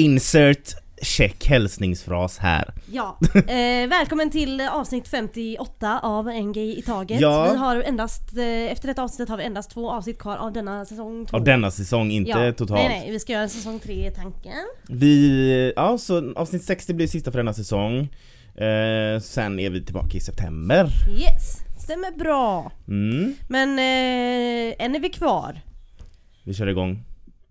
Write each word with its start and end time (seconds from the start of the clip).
Insert 0.00 0.74
check 1.02 1.46
hälsningsfras 1.46 2.38
här. 2.38 2.74
Ja, 2.92 3.18
eh, 3.34 3.88
välkommen 3.88 4.30
till 4.30 4.60
avsnitt 4.60 5.08
58 5.08 6.00
av 6.02 6.28
En 6.28 6.52
Gay 6.52 6.78
i 6.78 6.82
Taget. 6.82 7.20
Ja. 7.20 7.48
Vi 7.52 7.58
har 7.58 7.76
endast, 7.76 8.36
eh, 8.36 8.72
efter 8.72 8.88
detta 8.88 9.02
avsnitt 9.02 9.28
har 9.28 9.36
vi 9.36 9.44
endast 9.44 9.70
två 9.70 9.90
avsnitt 9.90 10.18
kvar 10.18 10.36
av 10.36 10.52
denna 10.52 10.84
säsong 10.84 11.26
två. 11.26 11.36
Av 11.36 11.44
denna 11.44 11.70
säsong, 11.70 12.10
inte 12.10 12.30
ja. 12.30 12.52
totalt. 12.52 12.80
Nej 12.80 12.88
nej, 12.88 13.10
vi 13.10 13.20
ska 13.20 13.32
göra 13.32 13.42
en 13.42 13.48
säsong 13.50 13.78
tre 13.80 14.06
i 14.06 14.10
tanken. 14.10 14.52
Vi, 14.88 15.72
ja 15.76 15.98
så 15.98 16.32
avsnitt 16.36 16.64
60 16.64 16.94
blir 16.94 17.06
sista 17.06 17.30
för 17.30 17.38
denna 17.38 17.54
säsong. 17.54 17.98
Eh, 18.54 19.20
sen 19.20 19.58
är 19.58 19.70
vi 19.70 19.84
tillbaka 19.84 20.16
i 20.16 20.20
september. 20.20 20.86
Yes, 21.10 21.58
stämmer 21.78 22.18
bra. 22.18 22.72
Mm, 22.88 23.34
Men 23.48 23.68
eh, 23.78 24.84
än 24.84 24.94
är 24.94 25.00
vi 25.00 25.08
kvar. 25.08 25.60
vi 26.44 26.54
kör 26.54 26.66
igång. 26.66 27.04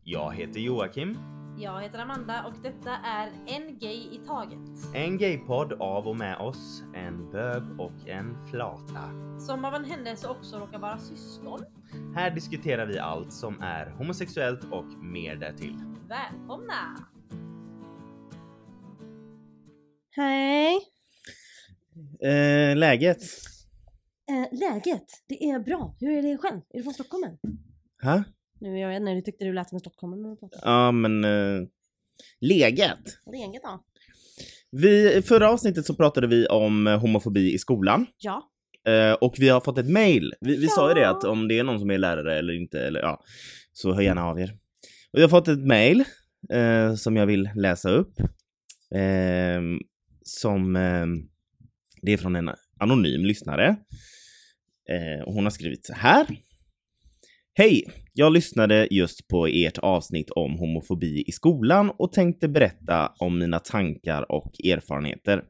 Jag 0.03 0.35
heter 0.35 0.59
Joakim. 0.59 1.17
Jag 1.61 1.81
heter 1.81 1.99
Amanda 1.99 2.45
och 2.45 2.53
detta 2.63 2.91
är 2.91 3.31
En 3.47 3.79
Gay 3.79 3.97
i 3.97 4.21
Taget. 4.27 4.95
En 4.95 5.17
gaypodd 5.17 5.73
av 5.73 6.07
och 6.07 6.15
med 6.15 6.37
oss, 6.37 6.83
en 6.95 7.31
bög 7.31 7.63
och 7.79 8.07
en 8.07 8.47
flata. 8.47 9.09
Som 9.39 9.65
av 9.65 9.75
en 9.75 9.85
händelse 9.85 10.27
också 10.27 10.59
råkar 10.59 10.79
vara 10.79 10.99
syskon. 10.99 11.65
Här 12.15 12.31
diskuterar 12.31 12.85
vi 12.85 12.99
allt 12.99 13.33
som 13.33 13.61
är 13.61 13.89
homosexuellt 13.89 14.63
och 14.71 14.85
mer 14.85 15.35
därtill. 15.35 15.75
Välkomna! 16.07 17.07
Hej! 20.11 20.79
Eh, 22.21 22.77
läget? 22.77 23.21
Eh, 24.29 24.59
läget? 24.59 25.05
Det 25.27 25.43
är 25.43 25.59
bra. 25.59 25.95
Hur 25.99 26.17
är 26.17 26.21
det 26.21 26.37
själv? 26.37 26.61
Är 26.69 26.77
du 26.77 26.83
från 26.83 26.93
Stockholm 26.93 27.23
än? 27.23 27.37
Ha? 28.03 28.23
Nu 28.61 28.79
jag 28.79 28.89
vet 28.89 28.99
inte, 28.99 29.11
du 29.11 29.21
tyckte 29.21 29.45
du 29.45 29.53
lät 29.53 29.69
som 29.69 29.75
en 29.75 29.79
stockholmare 29.79 30.21
när 30.21 30.29
du 30.29 30.35
pratade. 30.35 30.61
Ja 30.65 30.91
men, 30.91 31.23
eh, 31.23 31.67
läget? 32.41 32.99
Läget 33.31 33.63
då? 33.63 33.83
Vi, 34.71 35.13
i 35.17 35.21
förra 35.21 35.49
avsnittet 35.49 35.85
så 35.85 35.95
pratade 35.95 36.27
vi 36.27 36.47
om 36.47 36.87
eh, 36.87 36.99
homofobi 36.99 37.53
i 37.53 37.57
skolan. 37.57 38.05
Ja. 38.17 38.51
Eh, 38.87 39.13
och 39.13 39.35
vi 39.37 39.49
har 39.49 39.61
fått 39.61 39.77
ett 39.77 39.89
mail. 39.89 40.33
Vi, 40.41 40.55
vi 40.57 40.67
sa 40.67 40.89
ju 40.89 40.93
det 40.95 41.01
Ja. 41.01 41.17
att 41.17 41.23
om 41.23 41.47
det 41.47 41.59
är 41.59 41.63
någon 41.63 41.79
som 41.79 41.91
är 41.91 41.97
lärare 41.97 42.39
eller 42.39 42.53
inte, 42.53 42.81
eller 42.81 42.99
ja, 42.99 43.23
så 43.73 43.93
hör 43.93 44.01
gärna 44.01 44.25
av 44.25 44.39
er. 44.39 44.51
Och 45.11 45.17
vi 45.19 45.21
har 45.21 45.29
fått 45.29 45.47
ett 45.47 45.65
mail 45.65 46.03
eh, 46.49 46.95
som 46.95 47.15
jag 47.17 47.25
vill 47.25 47.49
läsa 47.55 47.89
upp. 47.89 48.19
Eh, 48.95 49.61
som, 50.23 50.75
eh, 50.75 51.05
det 52.01 52.13
är 52.13 52.17
från 52.17 52.35
en 52.35 52.49
anonym 52.79 53.25
lyssnare. 53.25 53.75
Och 55.25 55.33
hon 55.33 55.43
har 55.43 55.51
skrivit 55.51 55.85
så 55.85 55.93
här. 55.93 56.25
Hej! 57.59 57.83
Jag 58.13 58.33
lyssnade 58.33 58.87
just 58.91 59.27
på 59.27 59.47
ert 59.47 59.77
avsnitt 59.77 60.29
om 60.29 60.57
homofobi 60.59 61.23
i 61.27 61.31
skolan 61.31 61.91
och 61.97 62.11
tänkte 62.11 62.47
berätta 62.47 63.11
om 63.19 63.39
mina 63.39 63.59
tankar 63.59 64.31
och 64.31 64.51
erfarenheter. 64.65 65.43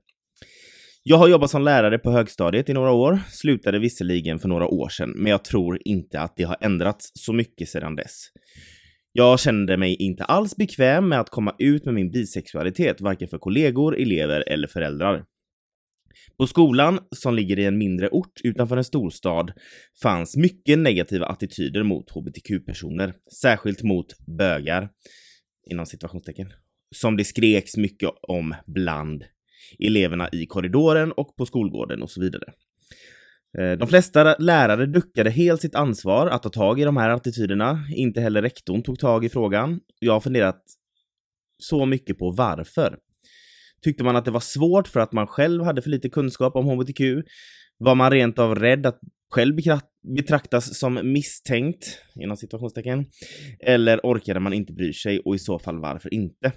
Jag 1.04 1.18
har 1.18 1.28
jobbat 1.28 1.50
som 1.50 1.62
lärare 1.62 2.00
på 2.00 2.12
högstadiet 2.12 2.70
i 2.70 2.74
några 2.74 2.92
år, 2.92 3.20
slutade 3.30 3.80
visserligen 3.80 4.40
för 4.40 4.48
några 4.48 4.68
år 4.68 4.90
sedan, 4.90 5.14
men 5.16 5.32
jag 5.32 5.44
tror 5.44 5.80
inte 5.86 6.22
att 6.22 6.34
det 6.36 6.44
har 6.44 6.58
ändrats 6.62 7.12
så 7.14 7.34
mycket 7.34 7.70
sedan 7.70 7.96
dess. 7.96 8.26
Jag 9.12 9.40
kände 9.40 9.78
mig 9.78 9.96
inte 9.96 10.23
alls 10.23 10.56
bekväm 10.56 11.10
med 11.10 11.20
att 11.20 11.30
komma 11.30 11.56
ut 11.60 11.86
med 11.86 11.94
min 11.94 12.12
bisexualitet, 12.12 13.02
varken 13.02 13.28
för 13.28 13.38
kollegor, 13.38 13.98
elever 13.98 14.44
eller 14.50 14.68
föräldrar. 14.68 15.23
På 16.38 16.48
skolan, 16.48 17.00
som 17.12 17.36
ligger 17.36 17.60
i 17.60 17.66
en 17.66 17.78
mindre 17.78 18.10
ort 18.10 18.42
utanför 18.44 18.78
en 18.78 18.84
storstad, 18.84 19.52
fanns 20.04 20.38
mycket 20.38 20.80
negativa 20.80 21.26
attityder 21.26 21.84
mot 21.84 22.10
hbtq-personer, 22.10 23.14
särskilt 23.42 23.84
mot 23.84 24.08
bögar, 24.38 24.90
inom 25.72 25.86
situationstecken, 25.86 26.54
som 26.96 27.18
det 27.18 27.24
skreks 27.24 27.78
mycket 27.78 28.10
om 28.22 28.56
bland 28.66 29.24
eleverna 29.80 30.30
i 30.32 30.46
korridoren 30.46 31.12
och 31.12 31.36
på 31.36 31.46
skolgården 31.46 32.02
och 32.02 32.12
så 32.12 32.22
vidare. 32.22 32.54
Eh, 33.58 33.72
de 33.72 33.88
flesta 33.88 34.36
lärare 34.40 34.86
duckade 34.86 35.30
helt 35.30 35.62
sitt 35.62 35.76
ansvar 35.76 36.28
att 36.28 36.44
ta 36.44 36.50
tag 36.50 36.80
i 36.80 36.83
de 36.83 36.98
här 36.98 37.10
attityderna. 37.10 37.86
Inte 37.95 38.22
heller 38.22 38.42
rektorn 38.42 38.83
tog 38.83 39.00
tag 39.00 39.26
i 39.26 39.30
frågan. 39.30 39.80
Jag 40.00 40.14
har 40.14 40.20
funderat 40.20 40.64
så 41.58 41.86
mycket 41.86 42.17
på 42.17 42.32
varför. 42.32 42.98
Tyckte 43.82 44.04
man 44.04 44.16
att 44.16 44.26
det 44.26 44.32
var 44.32 44.40
svårt 44.40 44.88
för 44.88 45.00
att 45.00 45.14
man 45.14 45.28
själv 45.28 45.64
hade 45.64 45.82
för 45.82 45.90
lite 45.90 46.10
kunskap 46.10 46.56
om 46.56 46.66
hbtq? 46.66 47.02
Var 47.78 47.95
man 47.95 48.12
rent 48.12 48.40
av 48.40 48.56
rädd 48.56 48.86
att 48.86 49.00
själv 49.32 49.56
betraktas 50.16 50.80
som 50.80 51.00
misstänkt, 51.04 52.02
inom 52.16 52.38
situationstecken? 52.38 53.06
Eller 53.60 54.00
orkade 54.04 54.39
man 54.39 54.54
inte 54.54 54.73
bry 54.73 54.94
sig 54.94 55.20
och 55.20 55.36
i 55.36 55.39
så 55.39 55.60
fall 55.60 55.80
varför 55.80 56.14
inte? 56.14 56.52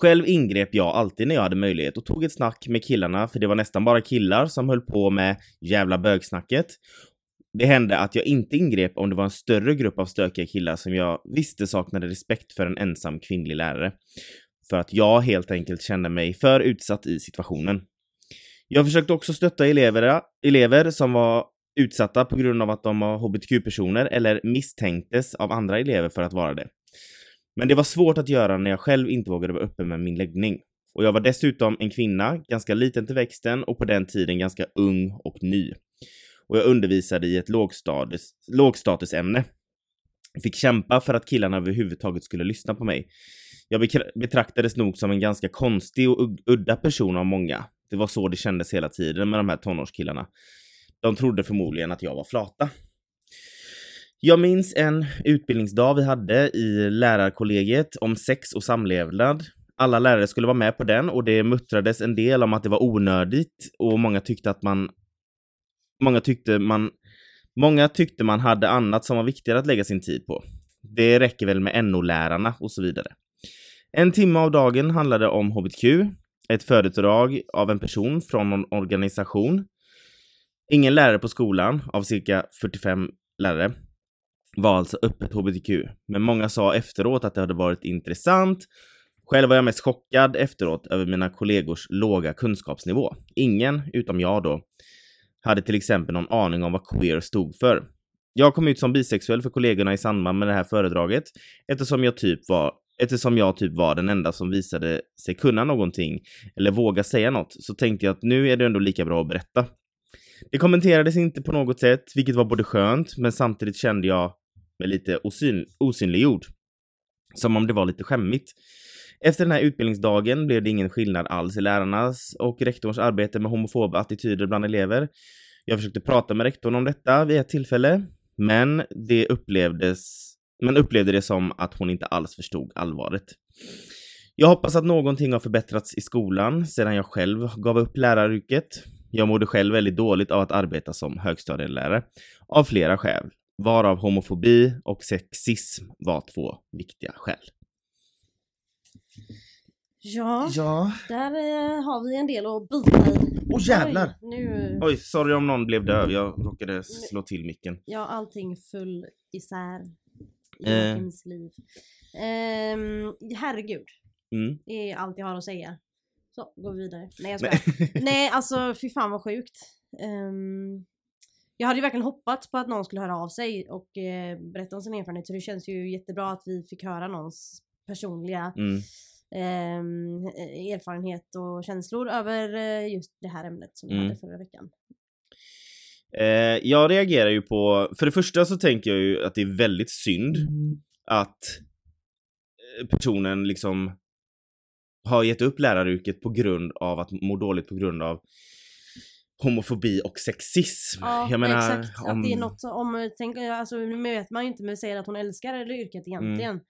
Själv 0.00 0.26
ingrep 0.26 0.74
jag 0.74 0.86
alltid 0.86 1.28
när 1.28 1.34
jag 1.34 1.42
hade 1.42 1.56
möjlighet 1.56 1.96
och 1.96 2.04
tog 2.04 2.24
ett 2.24 2.32
snack 2.32 2.68
med 2.68 2.84
killarna, 2.84 3.28
för 3.28 3.38
det 3.38 3.46
var 3.46 3.54
nästan 3.54 3.84
bara 3.84 4.00
killar 4.00 4.46
som 4.46 4.68
höll 4.68 4.80
på 4.80 5.10
med 5.10 5.36
jävla 5.60 5.98
bögsnacket. 5.98 6.66
Det 7.58 7.66
hände 7.66 7.98
att 7.98 8.14
jag 8.14 8.24
inte 8.24 8.56
ingrep 8.56 8.92
om 8.96 9.10
det 9.10 9.16
var 9.16 9.24
en 9.24 9.30
större 9.30 9.74
grupp 9.74 9.98
av 9.98 10.06
stökiga 10.06 10.46
killar 10.46 10.76
som 10.76 10.94
jag 10.94 11.20
visste 11.36 11.66
saknade 11.66 12.06
respekt 12.06 12.52
för 12.52 12.66
en 12.66 12.78
ensam 12.78 13.20
kvinnlig 13.20 13.56
lärare. 13.56 13.92
För 14.70 14.76
att 14.76 14.92
jag 14.92 15.20
helt 15.20 15.50
enkelt 15.50 15.82
kände 15.82 16.08
mig 16.08 16.34
för 16.34 16.60
utsatt 16.60 17.06
i 17.06 17.20
situationen. 17.20 17.80
Jag 18.68 18.84
försökte 18.84 19.12
också 19.12 19.32
stötta 19.32 19.66
elever, 19.66 20.22
elever 20.46 20.90
som 20.90 21.12
var 21.12 21.44
utsatta 21.80 22.24
på 22.24 22.36
grund 22.36 22.62
av 22.62 22.70
att 22.70 22.82
de 22.82 23.00
var 23.00 23.18
hbtq-personer 23.18 24.06
eller 24.06 24.40
misstänktes 24.42 25.34
av 25.34 25.52
andra 25.52 25.78
elever 25.78 26.08
för 26.08 26.22
att 26.22 26.32
vara 26.32 26.54
det. 26.54 26.68
Men 27.56 27.68
det 27.68 27.74
var 27.74 27.84
svårt 27.84 28.18
att 28.18 28.28
göra 28.28 28.58
när 28.58 28.70
jag 28.70 28.80
själv 28.80 29.10
inte 29.10 29.30
vågade 29.30 29.52
vara 29.52 29.64
öppen 29.64 29.88
med 29.88 30.00
min 30.00 30.16
läggning. 30.16 30.58
Och 30.94 31.04
jag 31.04 31.12
var 31.12 31.20
dessutom 31.20 31.76
en 31.80 31.90
kvinna, 31.90 32.36
ganska 32.48 32.74
liten 32.74 33.06
till 33.06 33.14
växten 33.14 33.64
och 33.64 33.78
på 33.78 33.84
den 33.84 34.06
tiden 34.06 34.38
ganska 34.38 34.66
ung 34.74 35.10
och 35.24 35.42
ny. 35.42 35.72
Och 36.48 36.58
jag 36.58 36.64
undervisade 36.64 37.26
i 37.26 37.36
ett 37.36 37.48
lågstatus, 37.48 38.30
lågstatusämne. 38.52 39.44
Fick 40.42 40.54
kämpa 40.54 41.00
för 41.00 41.14
att 41.14 41.26
killarna 41.26 41.56
överhuvudtaget 41.56 42.24
skulle 42.24 42.44
lyssna 42.44 42.74
på 42.74 42.84
mig. 42.84 43.08
Jag 43.68 43.88
betraktades 44.14 44.76
nog 44.76 44.96
som 44.96 45.10
en 45.10 45.20
ganska 45.20 45.48
konstig 45.48 46.10
och 46.10 46.30
udda 46.46 46.76
person 46.76 47.16
av 47.16 47.26
många. 47.26 47.64
Det 47.90 47.96
var 47.96 48.06
så 48.06 48.28
det 48.28 48.36
kändes 48.36 48.74
hela 48.74 48.88
tiden 48.88 49.30
med 49.30 49.38
de 49.38 49.48
här 49.48 49.56
tonårskillarna. 49.56 50.26
De 51.00 51.16
trodde 51.16 51.44
förmodligen 51.44 51.92
att 51.92 52.02
jag 52.02 52.14
var 52.14 52.24
flata. 52.24 52.70
Jag 54.20 54.38
minns 54.40 54.74
en 54.76 55.06
utbildningsdag 55.24 55.94
vi 55.94 56.04
hade 56.04 56.50
i 56.56 56.90
lärarkollegiet 56.90 57.96
om 57.96 58.16
sex 58.16 58.52
och 58.52 58.64
samlevnad. 58.64 59.44
Alla 59.76 59.98
lärare 59.98 60.26
skulle 60.26 60.46
vara 60.46 60.54
med 60.54 60.78
på 60.78 60.84
den 60.84 61.10
och 61.10 61.24
det 61.24 61.42
muttrades 61.42 62.00
en 62.00 62.14
del 62.14 62.42
om 62.42 62.52
att 62.52 62.62
det 62.62 62.68
var 62.68 62.82
onödigt 62.82 63.70
och 63.78 63.98
många 63.98 64.20
tyckte 64.20 64.50
att 64.50 64.62
man... 64.62 64.90
Många 66.04 66.20
tyckte 66.20 66.58
man... 66.58 66.90
Många 67.60 67.88
tyckte 67.88 68.24
man 68.24 68.40
hade 68.40 68.68
annat 68.68 69.04
som 69.04 69.16
var 69.16 69.24
viktigare 69.24 69.58
att 69.58 69.66
lägga 69.66 69.84
sin 69.84 70.00
tid 70.00 70.26
på. 70.26 70.44
Det 70.82 71.20
räcker 71.20 71.46
väl 71.46 71.60
med 71.60 71.84
NO-lärarna 71.84 72.54
och 72.60 72.72
så 72.72 72.82
vidare. 72.82 73.08
En 73.92 74.12
timme 74.12 74.38
av 74.38 74.50
dagen 74.50 74.90
handlade 74.90 75.28
om 75.28 75.52
hbtq, 75.52 75.84
ett 76.48 76.62
föredrag 76.62 77.40
av 77.52 77.70
en 77.70 77.78
person 77.78 78.20
från 78.20 78.50
någon 78.50 78.64
organisation. 78.70 79.66
Ingen 80.72 80.94
lärare 80.94 81.18
på 81.18 81.28
skolan, 81.28 81.82
av 81.92 82.02
cirka 82.02 82.44
45 82.60 83.10
lärare, 83.38 83.72
var 84.56 84.76
alltså 84.76 84.98
öppet 85.02 85.32
hbtq. 85.32 85.70
Men 86.08 86.22
många 86.22 86.48
sa 86.48 86.74
efteråt 86.74 87.24
att 87.24 87.34
det 87.34 87.40
hade 87.40 87.54
varit 87.54 87.84
intressant. 87.84 88.58
Själv 89.26 89.48
var 89.48 89.56
jag 89.56 89.64
mest 89.64 89.80
chockad 89.80 90.36
efteråt 90.36 90.86
över 90.86 91.06
mina 91.06 91.30
kollegors 91.30 91.86
låga 91.90 92.34
kunskapsnivå. 92.34 93.14
Ingen, 93.34 93.82
utom 93.92 94.20
jag 94.20 94.42
då, 94.42 94.60
hade 95.40 95.62
till 95.62 95.74
exempel 95.74 96.12
någon 96.12 96.32
aning 96.32 96.62
om 96.62 96.72
vad 96.72 96.86
queer 96.86 97.20
stod 97.20 97.56
för. 97.60 97.84
Jag 98.32 98.54
kom 98.54 98.68
ut 98.68 98.78
som 98.78 98.92
bisexuell 98.92 99.42
för 99.42 99.50
kollegorna 99.50 99.92
i 99.92 99.98
samband 99.98 100.38
med 100.38 100.48
det 100.48 100.54
här 100.54 100.64
föredraget 100.64 101.24
eftersom 101.72 102.04
jag 102.04 102.16
typ 102.16 102.48
var 102.48 102.72
Eftersom 103.02 103.38
jag 103.38 103.56
typ 103.56 103.72
var 103.72 103.94
den 103.94 104.08
enda 104.08 104.32
som 104.32 104.50
visade 104.50 105.00
sig 105.24 105.34
kunna 105.34 105.64
någonting 105.64 106.20
eller 106.56 106.70
våga 106.70 107.04
säga 107.04 107.30
något 107.30 107.52
så 107.52 107.74
tänkte 107.74 108.06
jag 108.06 108.12
att 108.12 108.22
nu 108.22 108.50
är 108.50 108.56
det 108.56 108.66
ändå 108.66 108.78
lika 108.78 109.04
bra 109.04 109.20
att 109.20 109.28
berätta. 109.28 109.66
Det 110.52 110.58
kommenterades 110.58 111.16
inte 111.16 111.42
på 111.42 111.52
något 111.52 111.80
sätt, 111.80 112.04
vilket 112.14 112.34
var 112.34 112.44
både 112.44 112.64
skönt, 112.64 113.16
men 113.16 113.32
samtidigt 113.32 113.76
kände 113.76 114.08
jag 114.08 114.32
mig 114.78 114.88
lite 114.88 115.16
osyn 115.16 115.66
osynliggjord. 115.78 116.46
Som 117.34 117.56
om 117.56 117.66
det 117.66 117.72
var 117.72 117.84
lite 117.84 118.04
skämmigt. 118.04 118.52
Efter 119.20 119.44
den 119.44 119.52
här 119.52 119.60
utbildningsdagen 119.60 120.46
blev 120.46 120.62
det 120.62 120.70
ingen 120.70 120.90
skillnad 120.90 121.26
alls 121.26 121.56
i 121.56 121.60
lärarnas 121.60 122.36
och 122.38 122.62
rektorns 122.62 122.98
arbete 122.98 123.38
med 123.38 123.50
homofoba 123.50 123.98
attityder 123.98 124.46
bland 124.46 124.64
elever. 124.64 125.08
Jag 125.64 125.78
försökte 125.78 126.00
prata 126.00 126.34
med 126.34 126.44
rektorn 126.44 126.74
om 126.74 126.84
detta 126.84 127.24
vid 127.24 127.36
ett 127.36 127.48
tillfälle, 127.48 128.02
men 128.36 128.82
det 129.06 129.26
upplevdes 129.26 130.32
men 130.62 130.76
upplevde 130.76 131.12
det 131.12 131.22
som 131.22 131.52
att 131.58 131.74
hon 131.74 131.90
inte 131.90 132.06
alls 132.06 132.36
förstod 132.36 132.72
allvaret. 132.74 133.24
Jag 134.34 134.48
hoppas 134.48 134.76
att 134.76 134.84
någonting 134.84 135.32
har 135.32 135.40
förbättrats 135.40 135.94
i 135.94 136.00
skolan 136.00 136.66
sedan 136.66 136.94
jag 136.94 137.06
själv 137.06 137.48
gav 137.56 137.78
upp 137.78 137.96
läraryrket. 137.96 138.68
Jag 139.10 139.28
mådde 139.28 139.46
själv 139.46 139.72
väldigt 139.72 139.96
dåligt 139.96 140.30
av 140.30 140.40
att 140.40 140.52
arbeta 140.52 140.92
som 140.92 141.18
högstadielärare, 141.18 142.02
av 142.48 142.64
flera 142.64 142.98
skäl, 142.98 143.30
varav 143.62 143.98
homofobi 143.98 144.72
och 144.84 145.02
sexism 145.04 145.84
var 145.98 146.24
två 146.34 146.54
viktiga 146.72 147.12
skäl. 147.16 147.36
Ja, 149.98 150.48
Ja. 150.54 150.92
där 151.08 151.30
eh, 151.30 151.82
har 151.84 152.08
vi 152.10 152.16
en 152.16 152.26
del 152.26 152.46
att 152.46 152.68
bita 152.68 153.10
i. 153.10 153.40
Åh 153.50 153.60
jävlar! 153.68 154.06
Oj, 154.20 154.28
nu, 154.38 154.78
Oj, 154.82 154.96
sorry 154.96 155.34
om 155.34 155.46
någon 155.46 155.66
blev 155.66 155.84
döv. 155.84 156.10
Jag 156.10 156.46
råkade 156.46 156.82
slå 156.84 157.22
till 157.22 157.44
micken. 157.44 157.78
ja 157.84 158.06
allting 158.06 158.56
föll 158.56 159.06
isär. 159.32 159.80
Joakims 160.58 161.26
liv. 161.26 161.50
Ehm, 162.18 163.14
herregud, 163.36 163.86
Mm. 164.30 164.58
det 164.66 164.90
är 164.90 164.96
allt 164.96 165.18
jag 165.18 165.26
har 165.26 165.34
att 165.34 165.44
säga. 165.44 165.78
Så, 166.34 166.52
går 166.56 166.72
vi 166.72 166.82
vidare. 166.82 167.10
Nej 167.18 167.30
jag 167.32 167.40
skojar. 167.40 168.00
Nej 168.04 168.30
alltså 168.32 168.74
fy 168.80 168.90
fan 168.90 169.10
vad 169.10 169.22
sjukt. 169.22 169.56
Ehm, 170.00 170.84
jag 171.56 171.66
hade 171.66 171.78
ju 171.78 171.82
verkligen 171.82 172.04
hoppats 172.04 172.50
på 172.50 172.58
att 172.58 172.68
någon 172.68 172.84
skulle 172.84 173.00
höra 173.00 173.16
av 173.16 173.28
sig 173.28 173.68
och 173.68 173.98
eh, 173.98 174.38
berätta 174.38 174.76
om 174.76 174.82
sin 174.82 174.94
erfarenhet 174.94 175.26
så 175.26 175.32
det 175.32 175.40
känns 175.40 175.68
ju 175.68 175.90
jättebra 175.90 176.30
att 176.30 176.42
vi 176.46 176.62
fick 176.62 176.84
höra 176.84 177.08
någons 177.08 177.62
personliga 177.86 178.52
Mm. 178.56 178.80
ehm, 179.30 180.26
erfarenhet 180.74 181.34
och 181.36 181.64
känslor 181.64 182.08
över 182.08 182.54
eh, 182.54 182.92
just 182.94 183.12
det 183.20 183.28
här 183.28 183.44
ämnet 183.44 183.70
som 183.78 183.88
vi 183.88 183.94
Mm. 183.94 184.06
hade 184.06 184.20
förra 184.20 184.38
veckan. 184.38 184.70
Eh, 186.18 186.58
jag 186.62 186.90
reagerar 186.90 187.30
ju 187.30 187.42
på, 187.42 187.88
för 187.98 188.06
det 188.06 188.12
första 188.12 188.44
så 188.44 188.56
tänker 188.56 188.90
jag 188.90 189.00
ju 189.00 189.24
att 189.24 189.34
det 189.34 189.40
är 189.42 189.56
väldigt 189.58 189.90
synd 189.90 190.36
att 191.04 191.38
eh, 192.80 192.86
personen 192.86 193.48
liksom 193.48 193.98
har 195.04 195.24
gett 195.24 195.42
upp 195.42 195.58
läraryrket 195.58 196.20
på 196.20 196.30
grund 196.30 196.72
av 196.80 196.98
att 196.98 197.10
må 197.10 197.36
dåligt 197.36 197.68
på 197.68 197.74
grund 197.74 198.02
av 198.02 198.20
homofobi 199.42 200.00
och 200.04 200.18
sexism. 200.18 201.00
Ja, 201.00 201.28
jag 201.30 201.40
menar, 201.40 201.56
exakt. 201.56 202.02
om... 202.04 202.18
Att 202.18 202.24
det 202.24 202.32
är 202.32 202.36
något 202.36 202.60
som, 202.60 202.70
om, 202.70 203.10
tänk, 203.18 203.36
alltså 203.36 203.76
nu 203.76 204.02
vet 204.02 204.30
man 204.30 204.42
ju 204.44 204.50
inte 204.50 204.62
men 204.62 204.76
säger 204.76 204.96
att 204.96 205.06
hon 205.06 205.16
älskar 205.16 205.54
eller 205.54 205.64
Mm. 205.74 205.80
yrket 205.80 206.08
egentligen. 206.08 206.60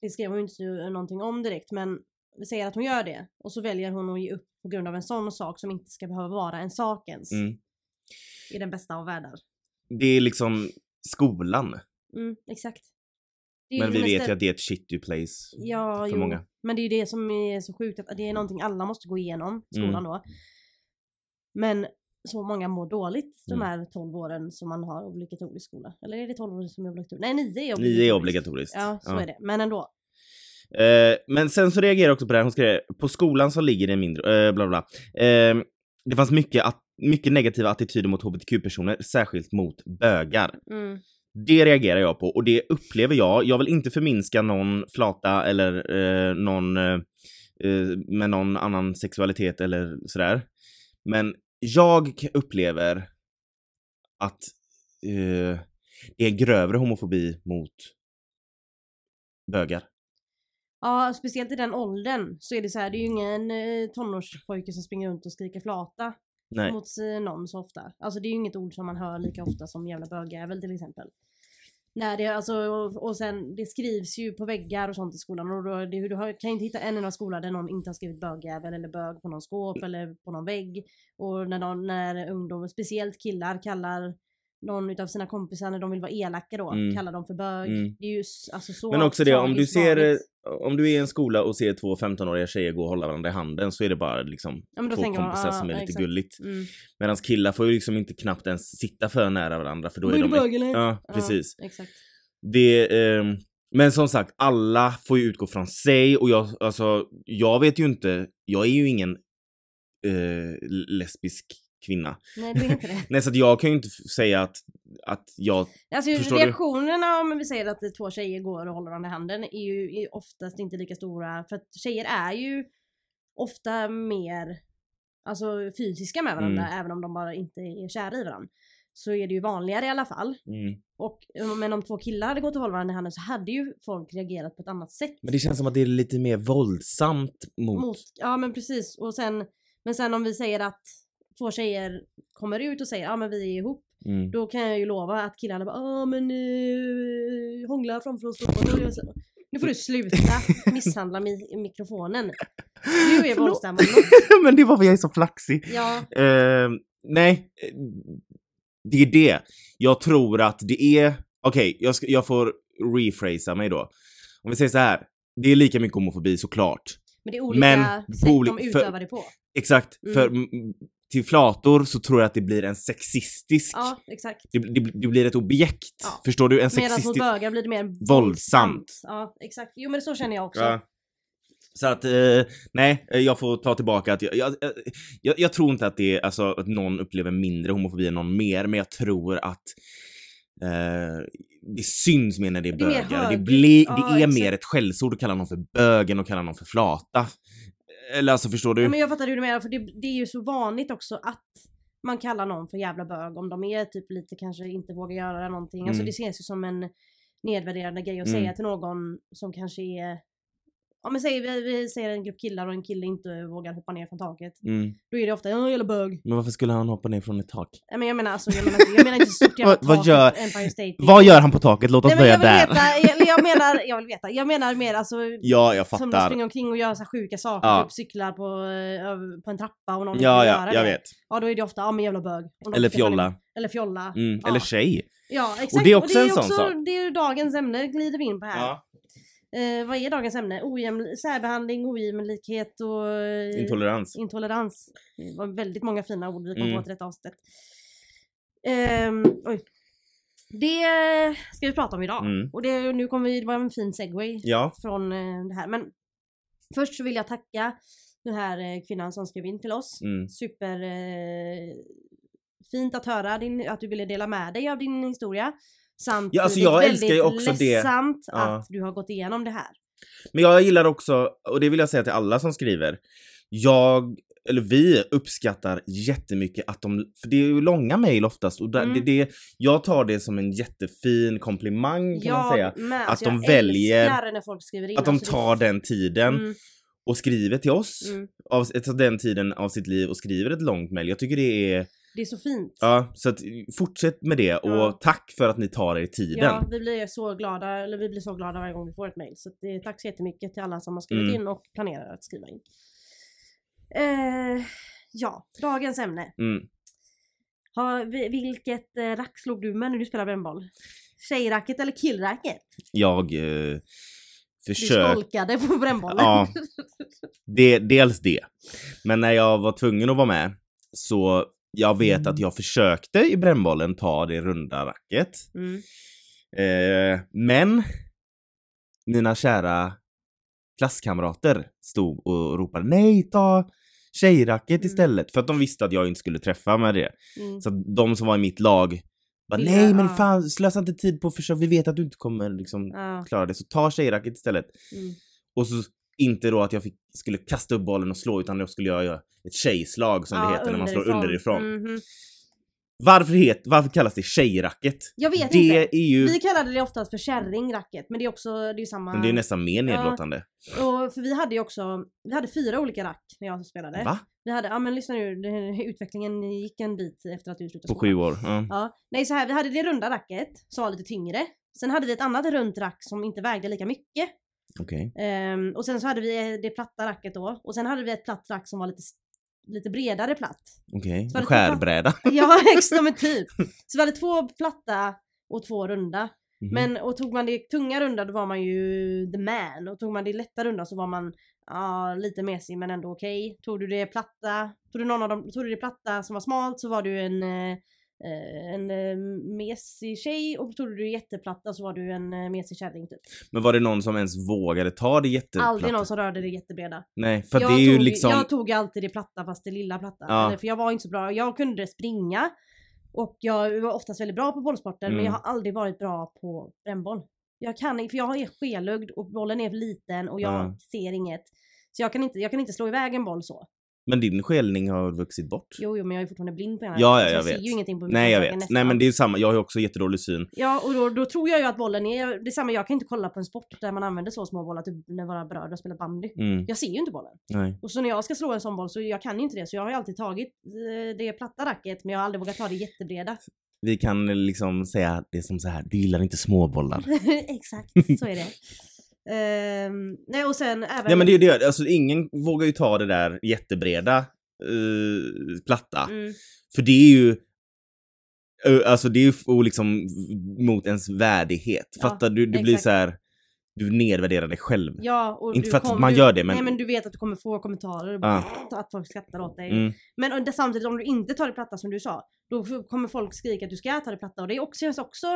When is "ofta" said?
67.58-67.92, 69.44-69.66, 123.36-123.88, 215.32-215.50, 231.62-231.80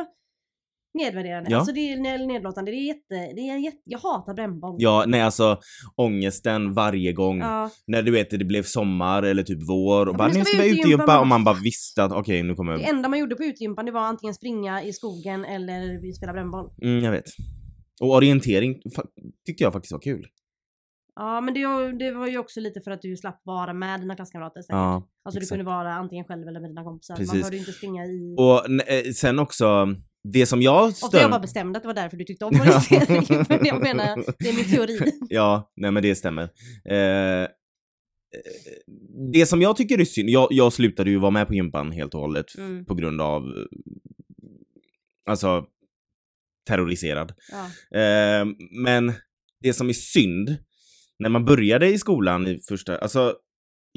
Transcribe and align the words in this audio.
nedvärderande. 0.95 1.51
Ja. 1.51 1.57
Alltså 1.57 1.73
det 1.73 1.79
är 1.91 1.97
ned- 1.97 2.27
nedlåtande. 2.27 2.71
Det 2.71 2.77
är 2.77 2.87
jätte, 2.87 3.33
det 3.35 3.49
är 3.49 3.57
jätte, 3.57 3.81
jag 3.83 3.99
hatar 3.99 4.33
brännboll. 4.33 4.75
Ja, 4.79 5.03
nej 5.07 5.21
alltså 5.21 5.59
ångesten 5.95 6.73
varje 6.73 7.13
gång. 7.13 7.39
Ja. 7.39 7.69
När 7.87 8.01
du 8.01 8.11
vet 8.11 8.29
det 8.29 8.45
blev 8.45 8.63
sommar 8.63 9.23
eller 9.23 9.43
typ 9.43 9.59
vår 9.69 10.05
och 10.05 10.13
men 10.13 10.17
bara 10.17 10.27
nu 10.27 10.45
ska 10.45 10.57
vi 10.57 10.63
vi 10.63 10.69
ut 10.69 10.77
i 10.77 10.79
ut 10.79 10.85
i 10.85 10.89
gympa, 10.89 11.01
gympa 11.01 11.13
man 11.13 11.21
och 11.21 11.27
bara, 11.27 11.29
man 11.29 11.43
bara 11.43 11.55
visste 11.63 12.03
att 12.03 12.11
okej 12.11 12.43
nu 12.43 12.55
kommer 12.55 12.77
Det 12.77 12.83
enda 12.89 13.09
man 13.09 13.19
gjorde 13.19 13.35
på 13.35 13.43
utegympan 13.43 13.85
det 13.85 13.91
var 13.91 14.01
antingen 14.01 14.33
springa 14.33 14.83
i 14.83 14.93
skogen 14.93 15.45
eller 15.45 16.13
spela 16.13 16.33
brännboll. 16.33 16.69
Mm, 16.83 17.03
jag 17.03 17.11
vet. 17.11 17.25
Och 18.01 18.09
orientering 18.15 18.81
tyckte 19.45 19.63
jag 19.63 19.73
faktiskt 19.73 19.91
var 19.91 19.99
kul. 19.99 20.27
Ja 21.15 21.41
men 21.41 21.53
det, 21.53 21.61
det 22.05 22.11
var 22.11 22.27
ju 22.27 22.37
också 22.37 22.59
lite 22.59 22.81
för 22.81 22.91
att 22.91 23.01
du 23.01 23.17
slapp 23.17 23.41
vara 23.43 23.73
med 23.73 23.99
dina 23.99 24.15
klasskamrater 24.15 24.61
säkert. 24.61 24.73
Ja, 24.73 25.07
alltså 25.25 25.39
du 25.39 25.43
exakt. 25.43 25.49
kunde 25.49 25.65
vara 25.65 25.93
antingen 25.93 26.25
själv 26.25 26.47
eller 26.47 26.59
med 26.61 26.69
dina 26.69 26.83
kompisar. 26.83 27.13
Man 27.13 27.17
Precis. 27.17 27.33
behövde 27.33 27.55
ju 27.55 27.59
inte 27.59 27.71
springa 27.71 28.05
i... 28.05 28.35
Och 28.37 28.89
eh, 28.89 29.11
sen 29.11 29.39
också, 29.39 29.87
det 30.33 30.45
som 30.45 30.61
jag 30.61 30.83
Ofta 30.87 30.99
jag 31.01 31.09
stör... 31.09 31.29
bara 31.29 31.39
bestämde 31.39 31.77
att 31.77 31.83
det 31.83 31.87
var 31.87 31.93
därför 31.93 32.17
du 32.17 32.23
tyckte 32.23 32.45
om 32.45 32.51
men 33.49 33.65
jag 33.65 33.81
menar, 33.81 34.23
det 34.39 34.49
är 34.49 34.55
min 34.55 34.71
teori. 34.71 35.11
Ja, 35.29 35.71
nej 35.75 35.91
men 35.91 36.03
det 36.03 36.15
stämmer. 36.15 36.49
Eh, 36.89 37.41
eh, 37.41 37.47
det 39.33 39.45
som 39.45 39.61
jag 39.61 39.75
tycker 39.77 40.01
är 40.01 40.05
synd, 40.05 40.29
jag, 40.29 40.47
jag 40.51 40.73
slutade 40.73 41.09
ju 41.09 41.17
vara 41.19 41.31
med 41.31 41.47
på 41.47 41.53
gympan 41.53 41.91
helt 41.91 42.13
och 42.13 42.19
hållet 42.21 42.45
Mm. 42.57 42.85
på 42.85 42.95
grund 42.95 43.21
av, 43.21 43.43
eh, 43.43 43.51
alltså, 45.29 45.65
terroriserad. 46.67 47.33
Ja. 47.51 47.99
Eh, 47.99 48.45
men 48.83 49.13
det 49.61 49.73
som 49.73 49.89
är 49.89 49.93
synd, 49.93 50.55
när 51.19 51.29
man 51.29 51.45
började 51.45 51.87
i 51.89 51.97
skolan 51.97 52.47
i 52.47 52.59
första, 52.69 52.97
alltså 52.97 53.35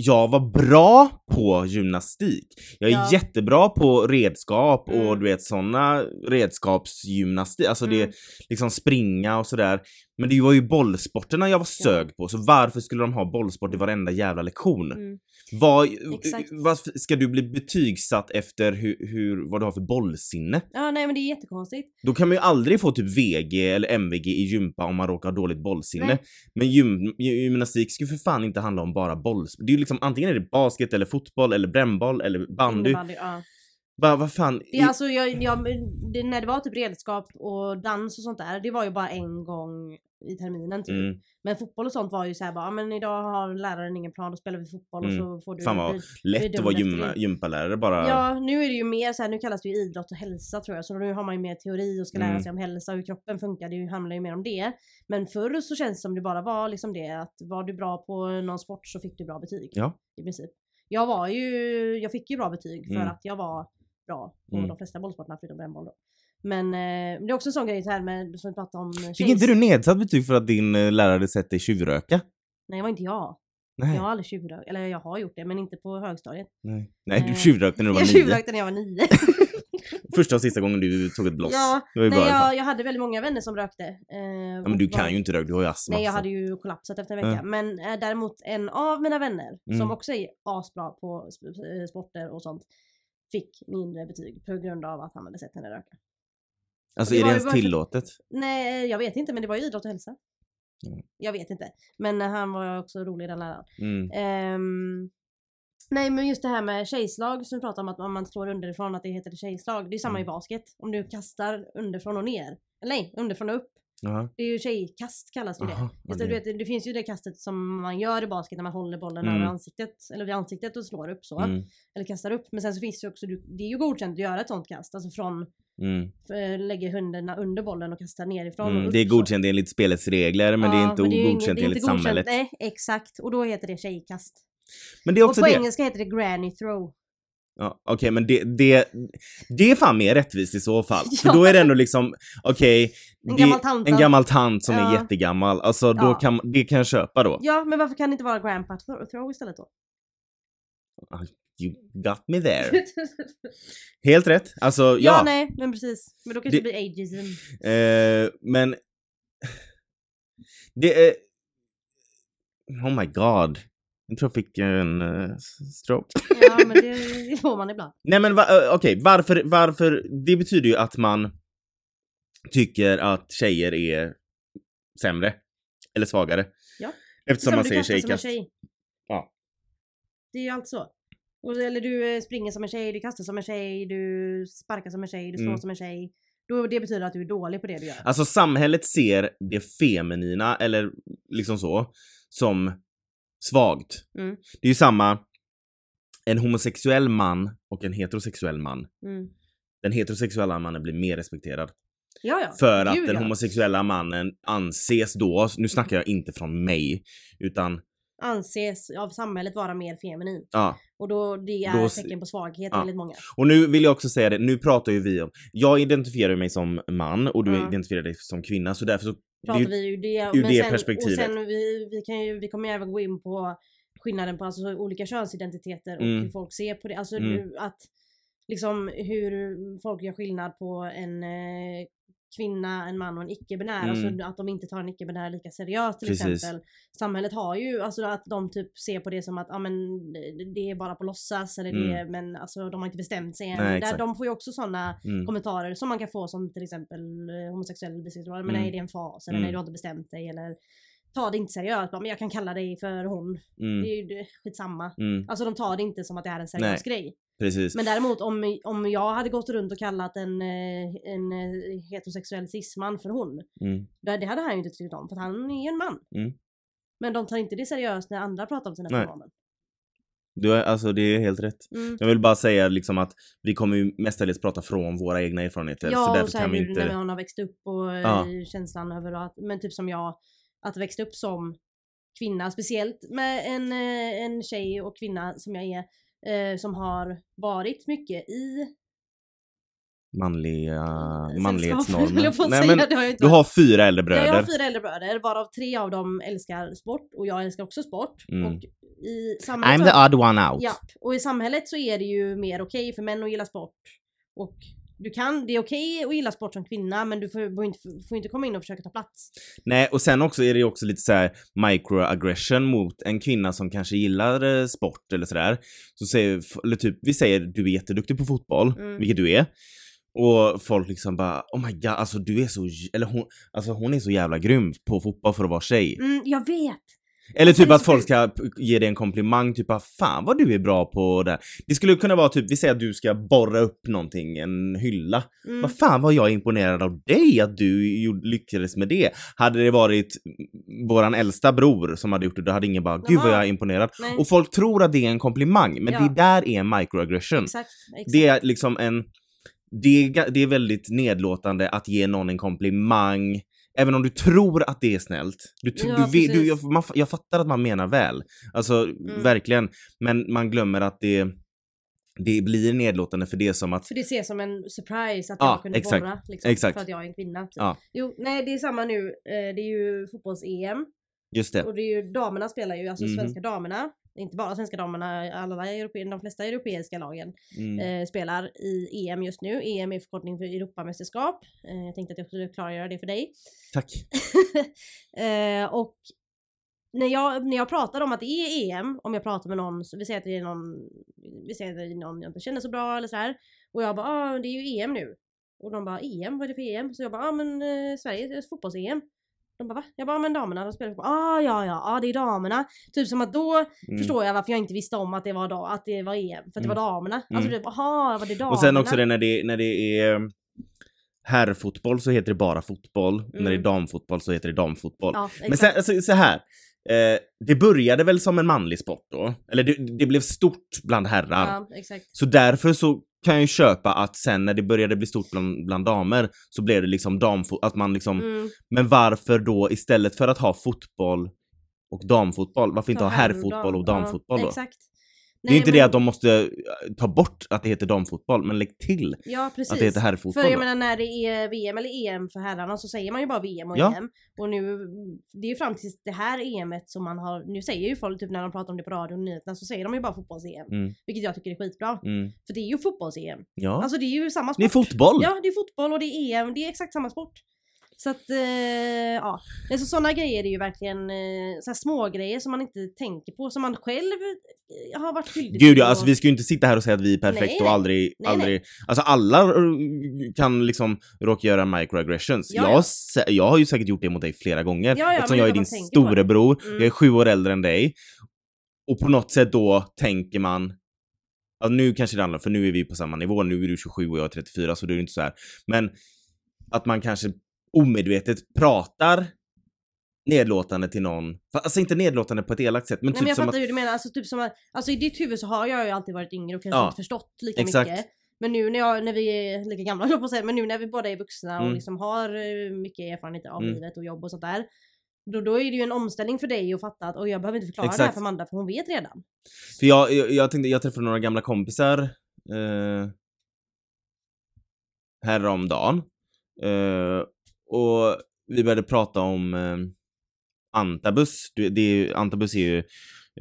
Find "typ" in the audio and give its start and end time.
22.92-23.16, 36.60-36.76, 40.82-40.92, 238.50-238.78, 279.60-279.72, 316.76-316.98, 327.52-327.70, 329.54-329.70, 332.28-332.50, 367.42-367.52, 402.92-403.08, 407.58-407.66, 448.20-448.30, 493.14-493.20, 494.10-494.26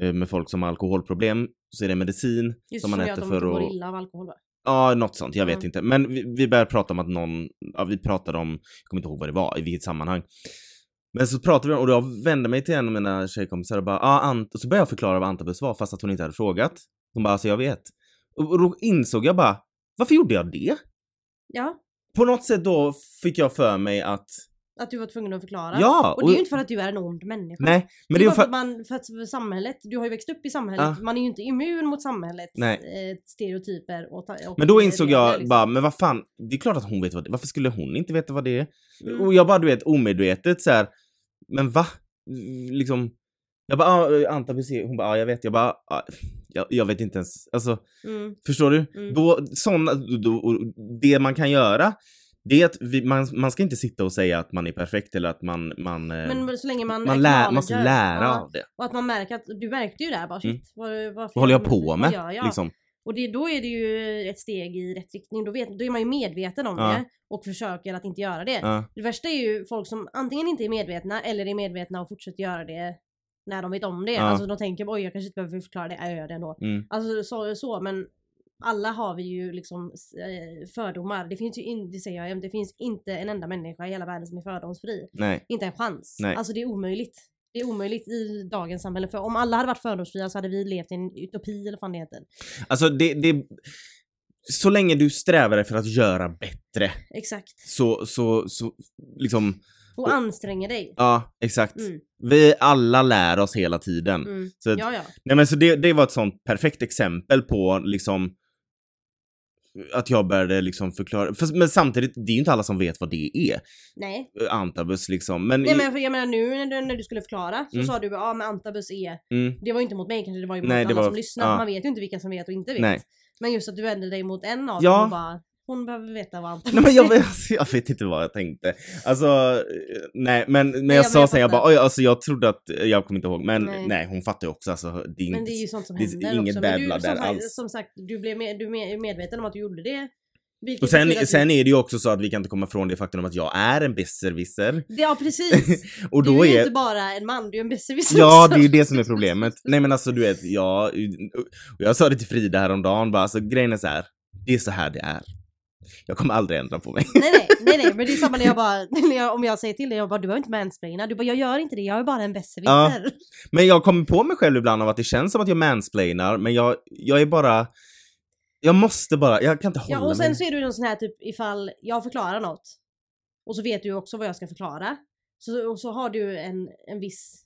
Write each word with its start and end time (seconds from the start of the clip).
eh, 0.01 0.13
med 0.13 0.29
folk 0.29 0.49
som 0.49 0.61
har 0.61 0.69
alkoholproblem, 0.69 1.47
så 1.69 1.83
är 1.83 1.87
det 1.87 1.95
medicin 1.95 2.55
Just 2.71 2.81
som 2.81 2.91
man 2.91 2.99
gör 2.99 3.07
att 3.07 3.17
äter 3.17 3.21
de 3.21 3.27
för 3.29 3.35
inte 3.35 3.47
mår 3.47 3.67
att... 3.67 3.73
illa 3.73 3.87
av 3.87 3.95
alkohol 3.95 4.27
va? 4.27 4.33
Ja, 4.65 4.95
något 4.95 5.15
sånt. 5.15 5.35
Jag 5.35 5.45
vet 5.45 5.63
inte. 5.63 5.81
Men 5.81 6.09
vi, 6.09 6.33
vi 6.37 6.47
började 6.47 6.69
prata 6.71 6.93
om 6.93 6.99
att 6.99 7.07
någon, 7.07 7.47
ja, 7.59 7.83
vi 7.83 7.97
pratade 7.97 8.37
om, 8.37 8.49
jag 8.49 8.89
kommer 8.89 8.99
inte 8.99 9.09
ihåg 9.09 9.19
vad 9.19 9.29
det 9.29 9.33
var, 9.33 9.59
i 9.59 9.61
vilket 9.61 9.83
sammanhang. 9.83 10.21
Men 11.13 11.27
så 11.27 11.39
pratade 11.39 11.67
vi 11.67 11.79
om, 11.79 11.83
och 11.83 11.89
jag 11.89 12.23
vände 12.23 12.49
mig 12.49 12.63
till 12.63 12.73
en 12.73 12.87
av 12.87 12.93
mina 12.93 13.27
tjejkompisar 13.27 13.77
och 13.77 13.83
bara, 13.83 13.99
ah, 13.99 14.19
ant 14.19 14.53
och 14.53 14.61
så 14.61 14.67
började 14.67 14.81
jag 14.81 14.89
förklara 14.89 15.19
vad 15.19 15.29
antabus 15.29 15.61
var 15.61 15.73
fast 15.73 15.93
att 15.93 16.01
hon 16.01 16.11
inte 16.11 16.23
hade 16.23 16.33
frågat. 16.35 16.73
Hon 17.13 17.23
bara, 17.23 17.29
alltså 17.33 17.47
jag 17.47 17.57
vet. 17.57 17.81
Och, 18.35 18.51
och 18.51 18.59
då 18.59 18.75
insåg 18.81 19.25
jag 19.25 19.35
bara, 19.35 19.57
varför 19.97 20.15
gjorde 20.15 20.33
jag 20.33 20.51
det? 20.51 20.77
Ja, 21.47 21.75
På 22.17 22.25
något 22.25 22.43
sätt 22.43 22.63
då 22.63 22.93
fick 23.21 23.37
jag 23.37 23.55
för 23.55 23.77
mig 23.77 24.01
att, 24.01 24.29
att 24.79 24.91
du 24.91 24.97
var 24.97 25.05
tvungen 25.05 25.33
att 25.33 25.41
förklara. 25.41 25.77
ja! 25.79 26.13
Och 26.13 26.21
det 26.21 26.31
är 26.31 26.33
ju 26.33 26.39
inte 26.39 26.49
för 26.49 26.57
att 26.57 26.67
du 26.67 26.81
är 26.81 26.89
en 26.89 26.97
ond 26.97 27.23
människa. 27.23 27.63
nej, 27.63 27.87
men 28.09 28.19
det 28.19 28.25
är 28.25 28.25
det 28.25 28.25
är 28.25 28.29
bara 28.29 28.35
för 28.35 28.43
att 28.43 28.49
man, 28.49 28.85
för 28.87 28.95
att 28.95 29.29
samhället, 29.29 29.77
du 29.83 29.97
har 29.97 30.03
ju 30.03 30.09
växt 30.09 30.29
upp 30.29 30.45
i 30.45 30.49
samhället, 30.49 30.95
Ja. 30.97 31.03
man 31.03 31.17
är 31.17 31.21
ju 31.21 31.27
inte 31.27 31.41
immun 31.41 31.85
mot 31.85 32.01
samhällets 32.01 32.59
eh, 32.59 33.17
stereotyper 33.25 34.13
och, 34.13 34.29
och 34.29 34.55
men 34.57 34.67
då 34.67 34.81
insåg 34.81 35.09
jag 35.09 35.31
liksom. 35.31 35.49
bara, 35.49 35.65
men 35.65 35.83
vad 35.83 35.95
fan, 35.95 36.21
det 36.49 36.55
är 36.55 36.59
klart 36.59 36.77
att 36.77 36.89
hon 36.89 37.01
vet 37.01 37.13
vad 37.13 37.23
det 37.23 37.27
är. 37.27 37.31
Varför 37.31 37.47
skulle 37.47 37.69
hon 37.69 37.95
inte 37.95 38.13
veta 38.13 38.33
vad 38.33 38.43
det 38.43 38.59
är? 38.59 38.67
Mm. 39.03 39.21
Och 39.21 39.33
jag 39.33 39.47
bara 39.47 39.59
du 39.59 39.67
vet 39.67 39.83
omedvetet 39.83 40.61
så 40.61 40.71
här. 40.71 40.87
men 41.47 41.69
va? 41.71 41.87
Liksom, 42.71 43.09
jag 43.67 43.77
bara, 43.77 43.89
ah, 43.89 44.29
Anta 44.29 44.53
precis, 44.53 44.83
hon 44.83 44.97
bara, 44.97 45.07
ah, 45.07 45.17
jag 45.17 45.25
vet, 45.25 45.43
jag 45.43 45.53
bara, 45.53 45.69
ah, 45.69 46.01
jag, 46.57 46.65
jag 46.69 46.85
vet 46.85 46.99
inte 47.01 47.17
ens, 47.17 47.47
alltså 47.51 47.77
Mm. 48.03 48.35
förstår 48.47 48.71
du? 48.71 48.85
Mm. 48.95 49.13
Då, 49.13 49.39
såna, 49.53 49.93
då, 49.93 50.59
det 51.01 51.19
man 51.19 51.35
kan 51.35 51.51
göra, 51.51 51.93
det 52.43 52.61
är 52.61 52.65
att 52.65 52.77
vi, 52.81 53.03
man, 53.05 53.27
man 53.33 53.51
ska 53.51 53.63
inte 53.63 53.75
sitta 53.75 54.03
och 54.03 54.13
säga 54.13 54.39
att 54.39 54.51
man 54.51 54.67
är 54.67 54.71
perfekt 54.71 55.15
eller 55.15 55.29
att 55.29 55.41
man, 55.41 55.73
man, 55.77 56.11
eh, 56.11 56.17
Men 56.35 56.57
så 56.57 56.67
länge 56.67 56.85
man, 56.85 57.03
man 57.05 57.21
lär, 57.21 57.51
måste 57.51 57.75
acknowledger- 57.75 57.83
lära 57.83 58.23
ja, 58.23 58.41
av 58.41 58.51
det. 58.51 58.63
Och 58.77 58.85
att 58.85 58.93
man 58.93 59.05
märker 59.05 59.35
att, 59.35 59.43
du 59.59 59.69
märkte 59.69 60.03
ju 60.03 60.09
där 60.09 60.27
bara 60.27 60.41
shit, 60.41 60.63
Mm. 60.77 61.13
vad, 61.13 61.15
Vad 61.15 61.31
håller 61.41 61.53
jag 61.53 61.63
på 61.63 61.95
med? 61.97 62.11
gör 62.13 62.31
jag? 62.31 62.45
Liksom. 62.45 62.71
Och 63.05 63.13
det, 63.13 63.27
då 63.31 63.49
är 63.49 63.61
det 63.61 63.67
ju 63.67 64.29
ett 64.29 64.39
steg 64.39 64.75
i 64.77 64.93
rätt 64.93 65.13
riktning, 65.13 65.43
då, 65.45 65.51
vet, 65.51 65.79
då 65.79 65.85
är 65.85 65.89
man 65.89 66.01
ju 66.01 66.05
medveten 66.07 66.67
om 66.67 66.77
Ja. 66.77 66.87
det 66.87 67.05
och 67.29 67.43
försöker 67.45 67.93
att 67.93 68.05
inte 68.05 68.21
göra 68.21 68.45
det. 68.45 68.59
Ja, 68.61 68.83
Det 68.95 69.01
värsta 69.01 69.27
är 69.27 69.41
ju 69.41 69.65
folk 69.65 69.87
som 69.87 70.07
antingen 70.13 70.47
inte 70.47 70.63
är 70.63 70.69
medvetna 70.69 71.21
eller 71.21 71.45
är 71.45 71.55
medvetna 71.55 72.01
och 72.01 72.09
fortsätter 72.09 72.43
göra 72.43 72.65
det 72.65 72.95
när 73.47 73.61
de 73.61 73.71
vet 73.71 73.83
om 73.83 74.05
det. 74.05 74.11
Ja. 74.11 74.21
Alltså 74.21 74.45
de 74.45 74.57
tänker 74.57 74.89
oj 74.89 75.01
jag 75.01 75.13
kanske 75.13 75.27
inte 75.27 75.41
behöver 75.41 75.59
förklara 75.61 75.87
det, 75.87 75.97
jag 76.01 76.15
gör 76.15 76.27
det 76.27 76.33
ändå. 76.33 76.57
mm, 76.61 76.85
Alltså 76.89 77.23
så, 77.23 77.55
så 77.55 77.81
men 77.81 78.05
alla 78.63 78.89
har 78.89 79.15
vi 79.15 79.23
ju 79.23 79.51
liksom 79.51 79.91
eh, 80.17 80.67
fördomar. 80.67 81.27
Det 81.27 81.37
finns 81.37 81.57
ju 81.57 81.61
in, 81.61 81.91
det 81.91 81.99
säger 81.99 82.25
jag 82.25 82.41
det 82.41 82.49
finns 82.49 82.75
inte 82.77 83.13
en 83.13 83.29
enda 83.29 83.47
människa 83.47 83.87
i 83.87 83.89
hela 83.89 84.05
världen 84.05 84.27
som 84.27 84.37
är 84.37 84.41
fördomsfri. 84.41 85.07
Nej. 85.13 85.45
Inte 85.49 85.65
en 85.65 85.71
chans. 85.71 86.17
Nej. 86.19 86.35
Alltså 86.35 86.53
det 86.53 86.61
är 86.61 86.65
omöjligt. 86.65 87.17
Det 87.53 87.59
är 87.59 87.69
omöjligt 87.69 88.07
i 88.07 88.43
dagens 88.51 88.81
samhälle. 88.81 89.07
För 89.07 89.17
om 89.17 89.35
alla 89.35 89.57
hade 89.57 89.67
varit 89.67 89.81
fördomsfria 89.81 90.29
så 90.29 90.37
hade 90.37 90.49
vi 90.49 90.63
levt 90.63 90.91
i 90.91 90.95
en 90.95 91.17
utopi 91.17 91.67
eller 91.67 91.77
vad 91.81 91.91
det 91.93 91.97
heter. 91.97 92.19
Alltså 92.67 92.89
det, 92.89 93.13
det... 93.13 93.45
Så 94.49 94.69
länge 94.69 94.95
du 94.95 95.09
strävar 95.09 95.57
efter 95.57 95.75
att 95.75 95.85
göra 95.87 96.29
bättre 96.29 96.91
Exakt. 97.09 97.59
så, 97.59 98.05
så, 98.05 98.49
så 98.49 98.73
liksom... 99.17 99.59
Och 99.97 100.03
Och- 100.03 100.13
anstränger 100.13 100.67
dig. 100.69 100.93
Ja, 100.97 101.35
exakt. 101.43 101.77
Mm, 101.79 101.99
Vi 102.23 102.53
alla 102.59 103.01
lär 103.03 103.39
oss 103.39 103.55
hela 103.55 103.79
tiden. 103.79 104.21
mm. 104.21 104.49
Så 104.59 104.71
att, 104.71 104.79
Ja, 104.79 104.93
ja. 104.93 105.01
nej 105.25 105.35
men 105.35 105.47
så 105.47 105.55
det, 105.55 105.75
det 105.75 105.93
var 105.93 106.03
ett 106.03 106.11
sånt 106.11 106.43
perfekt 106.43 106.81
exempel 106.81 107.41
på 107.41 107.81
liksom 107.85 108.35
att 109.93 110.09
jag 110.09 110.27
började 110.27 110.61
liksom 110.61 110.91
förklara, 110.91 111.33
Fast, 111.35 111.55
men 111.55 111.69
samtidigt, 111.69 112.13
det 112.15 112.31
är 112.31 112.33
ju 112.33 112.39
inte 112.39 112.51
alla 112.51 112.63
som 112.63 112.77
vet 112.77 112.99
vad 112.99 113.09
det 113.09 113.31
är, 113.37 113.59
Nej. 113.95 114.31
eh, 114.41 114.53
antabus 114.53 115.09
liksom. 115.09 115.47
Men, 115.47 115.61
Nej 115.61 115.75
men 115.77 115.91
för 115.91 115.99
jag 115.99 116.11
menar 116.11 116.25
nu 116.25 116.49
när 116.49 116.65
du, 116.65 116.85
när 116.87 116.95
du 116.95 117.03
skulle 117.03 117.21
förklara 117.21 117.65
så 117.71 117.75
Mm. 117.77 117.87
sa 117.87 117.99
du 117.99 118.07
ja 118.07 118.33
men 118.33 118.47
antabus 118.47 118.91
är 118.91 119.17
mm, 119.35 119.53
Det 119.61 119.73
var 119.73 119.79
ju 119.79 119.83
inte 119.83 119.95
mot 119.95 120.07
mig 120.07 120.25
kanske, 120.25 120.41
det 120.41 120.47
var 120.47 120.55
ju 120.55 120.61
mot 120.61 120.69
Nej, 120.69 120.85
alla 120.85 120.95
var- 120.95 121.03
som 121.03 121.15
lyssnar. 121.15 121.45
ja. 121.45 121.51
För 121.51 121.57
man 121.57 121.67
vet 121.67 121.85
ju 121.85 121.89
inte 121.89 122.01
vilka 122.01 122.19
som 122.19 122.29
vet 122.31 122.47
och 122.47 122.53
inte 122.53 122.71
vet. 122.73 122.81
Nej. 122.81 123.01
Men 123.39 123.53
just 123.53 123.69
att 123.69 123.75
du 123.75 123.81
vände 123.81 124.09
dig 124.09 124.23
mot 124.23 124.45
en 124.45 124.69
av 124.69 124.83
Ja. 124.83 124.91
dem 124.93 125.03
och 125.03 125.09
bara 125.09 125.41
hon 125.67 125.85
behöver 125.85 126.13
veta 126.13 126.41
vad 126.41 126.51
antabus 126.51 126.73
nej 126.73 126.83
men 126.83 126.95
jag, 126.95 127.13
alltså, 127.13 127.53
jag 127.53 127.71
vet 127.71 127.89
inte 127.89 128.05
vad 128.05 128.23
jag 128.23 128.33
tänkte. 128.33 128.73
Alltså, 129.05 129.25
eh, 129.25 130.01
nej 130.13 130.45
men, 130.47 130.69
men 130.71 130.89
jag, 130.89 130.95
jag- 130.95 131.11
sa 131.11 131.27
sen, 131.27 131.39
jag 131.41 131.51
bara 131.51 131.67
oj 131.67 131.77
alltså 131.77 132.01
jag 132.01 132.21
trodde 132.21 132.49
att, 132.49 132.63
jag 132.83 133.05
kommer 133.05 133.17
inte 133.17 133.27
ihåg, 133.27 133.45
men 133.45 133.63
nej, 133.63 133.87
Nej. 133.87 134.07
hon 134.07 134.21
fattar 134.21 134.47
ju 134.47 134.51
också 134.51 134.71
alltså. 134.71 134.91
Det 135.17 135.23
är 135.27 135.31
Men 135.31 135.45
det 135.45 135.51
är 135.51 135.61
ju 135.61 135.67
sånt 135.67 135.87
som 135.87 135.95
händer 135.95 136.33
inget 136.33 136.57
också. 136.57 136.61
Men 136.61 136.79
du, 136.81 136.89
som, 136.89 136.89
där 136.89 136.99
sagt- 136.99 137.21
alls. 137.21 137.55
som 137.55 137.69
sagt, 137.69 137.89
du 137.95 138.19
blev 138.19 138.37
med, 138.37 138.59
du 138.59 138.65
är 138.65 139.01
medveten 139.01 139.39
om 139.39 139.45
att 139.45 139.53
du 139.53 139.59
gjorde 139.59 139.83
det. 139.83 140.07
Vilket 140.61 140.83
Och 140.83 140.89
sen, 140.89 141.27
sen 141.27 141.51
är 141.51 141.63
det 141.63 141.69
ju 141.69 141.75
också 141.75 141.99
så 141.99 142.09
att 142.09 142.21
vi 142.21 142.29
kan 142.29 142.39
inte 142.39 142.49
komma 142.49 142.65
ifrån 142.65 142.87
det 142.87 142.95
faktum 142.95 143.25
att 143.25 143.33
jag 143.35 143.51
är 143.55 143.81
en 143.81 143.95
besserwisser. 143.95 144.83
Ja 144.87 145.15
precis. 145.19 145.83
Och 146.11 146.23
då 146.23 146.31
du 146.31 146.39
är 146.39 146.45
ju 146.45 146.55
är, 146.55 146.59
inte 146.59 146.71
bara 146.71 147.13
en 147.13 147.25
man, 147.25 147.51
du 147.51 147.57
är 147.57 147.61
en 147.61 147.69
besserwisser 147.69 148.19
Ja, 148.19 148.47
det 148.47 148.55
är 148.55 148.59
ju 148.59 148.67
det 148.67 148.85
som 148.85 148.99
är 148.99 149.03
problemet. 149.03 149.53
Nej 149.63 149.79
men 149.79 149.91
alltså 149.91 150.11
du 150.11 150.21
vet, 150.21 150.43
jag, 150.43 150.91
jag 151.77 151.95
sa 151.95 152.09
det 152.09 152.15
till 152.15 152.27
Frida 152.27 152.59
häromdagen 152.59 153.11
bara, 153.11 153.21
alltså 153.21 153.39
grejen 153.39 153.73
är 153.73 153.77
så 153.77 153.87
här. 153.87 154.05
det 154.45 154.53
är 154.53 154.59
så 154.59 154.71
här 154.71 154.89
det 154.89 154.99
är. 154.99 155.21
Jag 156.07 156.17
kommer 156.17 156.33
aldrig 156.33 156.59
ändra 156.59 156.79
på 156.79 156.91
mig. 156.91 157.05
Nej 157.15 157.31
nej, 157.31 157.47
nej 157.61 157.77
nej 157.77 157.93
men 157.95 158.05
det 158.05 158.13
är 158.13 158.17
samma 158.17 158.37
när 158.37 158.45
jag 158.45 158.55
bara, 158.65 158.77
när 159.09 159.15
jag, 159.15 159.35
om 159.35 159.43
jag 159.43 159.59
säger 159.59 159.73
till 159.73 159.89
dig, 159.89 159.97
jag 159.97 160.09
bara 160.09 160.19
du 160.19 160.27
behöver 160.27 160.37
inte 160.37 160.49
mansplaina. 160.49 161.07
Du 161.07 161.15
bara 161.15 161.23
jag 161.23 161.35
gör 161.35 161.59
inte 161.59 161.75
det, 161.75 161.81
jag 161.81 161.97
är 161.99 162.03
bara 162.03 162.23
en 162.23 162.33
besserwisser. 162.33 163.11
Men 163.51 163.67
jag 163.67 163.83
kommer 163.83 164.05
på 164.05 164.23
mig 164.23 164.37
själv 164.37 164.57
ibland 164.57 164.81
av 164.83 164.89
att 164.89 164.97
det 164.97 165.03
känns 165.03 165.31
som 165.31 165.41
att 165.41 165.47
jag 165.47 165.57
mansplainar, 165.57 166.37
men 166.37 166.53
jag, 166.53 166.75
jag 166.85 167.21
är 167.21 167.25
bara, 167.25 167.67
jag 168.59 168.75
måste 168.75 169.17
bara, 169.17 169.41
jag 169.41 169.61
kan 169.61 169.69
inte 169.69 169.79
hålla 169.79 169.91
Ja 169.91 169.99
och 169.99 170.17
mig. 170.17 170.27
sen 170.27 170.35
så 170.35 170.43
är 170.43 170.51
du 170.51 170.59
någon 170.61 170.73
sån 170.73 170.85
här 170.85 170.95
typ 170.95 171.15
ifall 171.19 171.71
jag 171.81 172.03
förklarar 172.03 172.39
något 172.39 172.77
och 173.45 173.55
så 173.55 173.61
vet 173.61 173.83
du 173.83 173.93
också 173.93 174.17
vad 174.17 174.27
jag 174.27 174.35
ska 174.35 174.47
förklara. 174.47 174.97
Så, 175.39 175.71
och 175.71 175.79
så 175.79 175.91
har 175.91 176.09
du 176.09 176.37
en, 176.39 176.69
en 176.87 176.99
viss, 176.99 177.43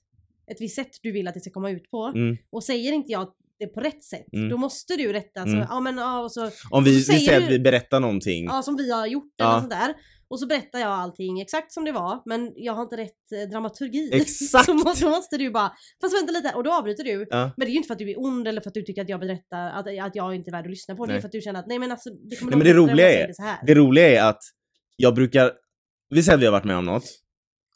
ett 0.50 0.60
visst 0.60 0.76
sätt 0.76 0.90
du 1.02 1.12
vill 1.12 1.28
att 1.28 1.34
det 1.34 1.40
ska 1.40 1.50
komma 1.50 1.70
ut 1.70 1.90
på. 1.90 2.04
Mm. 2.04 2.36
Och 2.50 2.64
säger 2.64 2.92
inte 2.92 3.12
jag 3.12 3.28
det 3.66 3.74
på 3.74 3.80
rätt 3.80 4.04
sätt, 4.04 4.26
Mm. 4.32 4.48
då 4.48 4.56
måste 4.56 4.96
du 4.96 5.12
rätta. 5.12 5.42
Så, 5.44 5.48
Mm. 5.52 5.66
ja 5.70 5.80
men 5.80 5.96
ja 5.96 6.20
och 6.20 6.32
så, 6.32 6.50
Om 6.70 6.84
vi, 6.84 6.98
och 7.00 7.02
så 7.04 7.12
vi 7.12 7.18
säger 7.18 7.40
du- 7.40 7.46
att 7.46 7.52
vi 7.52 7.58
berättar 7.58 8.00
någonting. 8.00 8.44
ja 8.44 8.62
som 8.62 8.76
vi 8.76 8.92
har 8.92 9.06
gjort 9.06 9.32
Ja. 9.36 9.44
eller 9.50 9.58
sånt 9.60 9.70
där. 9.70 9.94
Och 10.28 10.40
så 10.40 10.46
berättar 10.46 10.78
jag 10.78 10.88
allting 10.90 11.40
exakt 11.40 11.72
som 11.72 11.84
det 11.84 11.92
var, 11.92 12.22
men 12.26 12.52
jag 12.56 12.72
har 12.72 12.82
inte 12.82 12.96
rätt 12.96 13.32
eh, 13.42 13.48
dramaturgi. 13.50 14.10
Exakt. 14.12 14.64
så 14.64 14.74
må- 14.74 14.92
då 15.00 15.08
måste 15.10 15.36
du 15.36 15.50
bara, 15.50 15.72
fast 16.00 16.14
vänta 16.16 16.32
lite, 16.32 16.52
och 16.56 16.64
då 16.64 16.72
avbryter 16.72 17.04
du. 17.04 17.26
Ja. 17.30 17.50
Men 17.56 17.66
det 17.66 17.70
är 17.70 17.72
ju 17.72 17.76
inte 17.76 17.86
för 17.86 17.92
att 17.94 17.98
du 17.98 18.10
är 18.10 18.20
ond 18.20 18.48
eller 18.48 18.60
för 18.60 18.68
att 18.70 18.74
du 18.74 18.82
tycker 18.82 19.02
att 19.02 19.08
jag 19.08 19.20
berättar 19.20 19.70
att, 19.70 19.86
att 20.06 20.14
jag 20.16 20.34
inte 20.34 20.50
är 20.50 20.52
värd 20.52 20.64
att 20.64 20.70
lyssna 20.70 20.94
på. 20.96 21.06
Det 21.06 21.10
är 21.10 21.14
Nej. 21.14 21.20
för 21.20 21.28
att 21.28 21.32
du 21.32 21.40
känner 21.40 21.60
att 21.60 21.66
nej 21.66 21.78
men 21.78 21.90
alltså 21.92 22.10
det 22.10 22.36
kommer 22.36 22.50
Nej, 22.56 22.58
men 22.58 22.66
det 22.66 22.92
roliga 22.92 23.22
är- 23.22 23.28
det 23.28 23.34
så 23.34 23.42
här. 23.42 23.58
Det 23.66 23.74
roliga 23.74 24.08
är 24.08 24.28
att 24.30 24.42
jag 24.96 25.14
brukar, 25.14 25.52
vi 26.10 26.22
säger 26.22 26.36
att 26.36 26.42
vi 26.42 26.46
har 26.46 26.52
varit 26.52 26.64
med 26.64 26.76
om 26.76 26.84
något, 26.84 27.04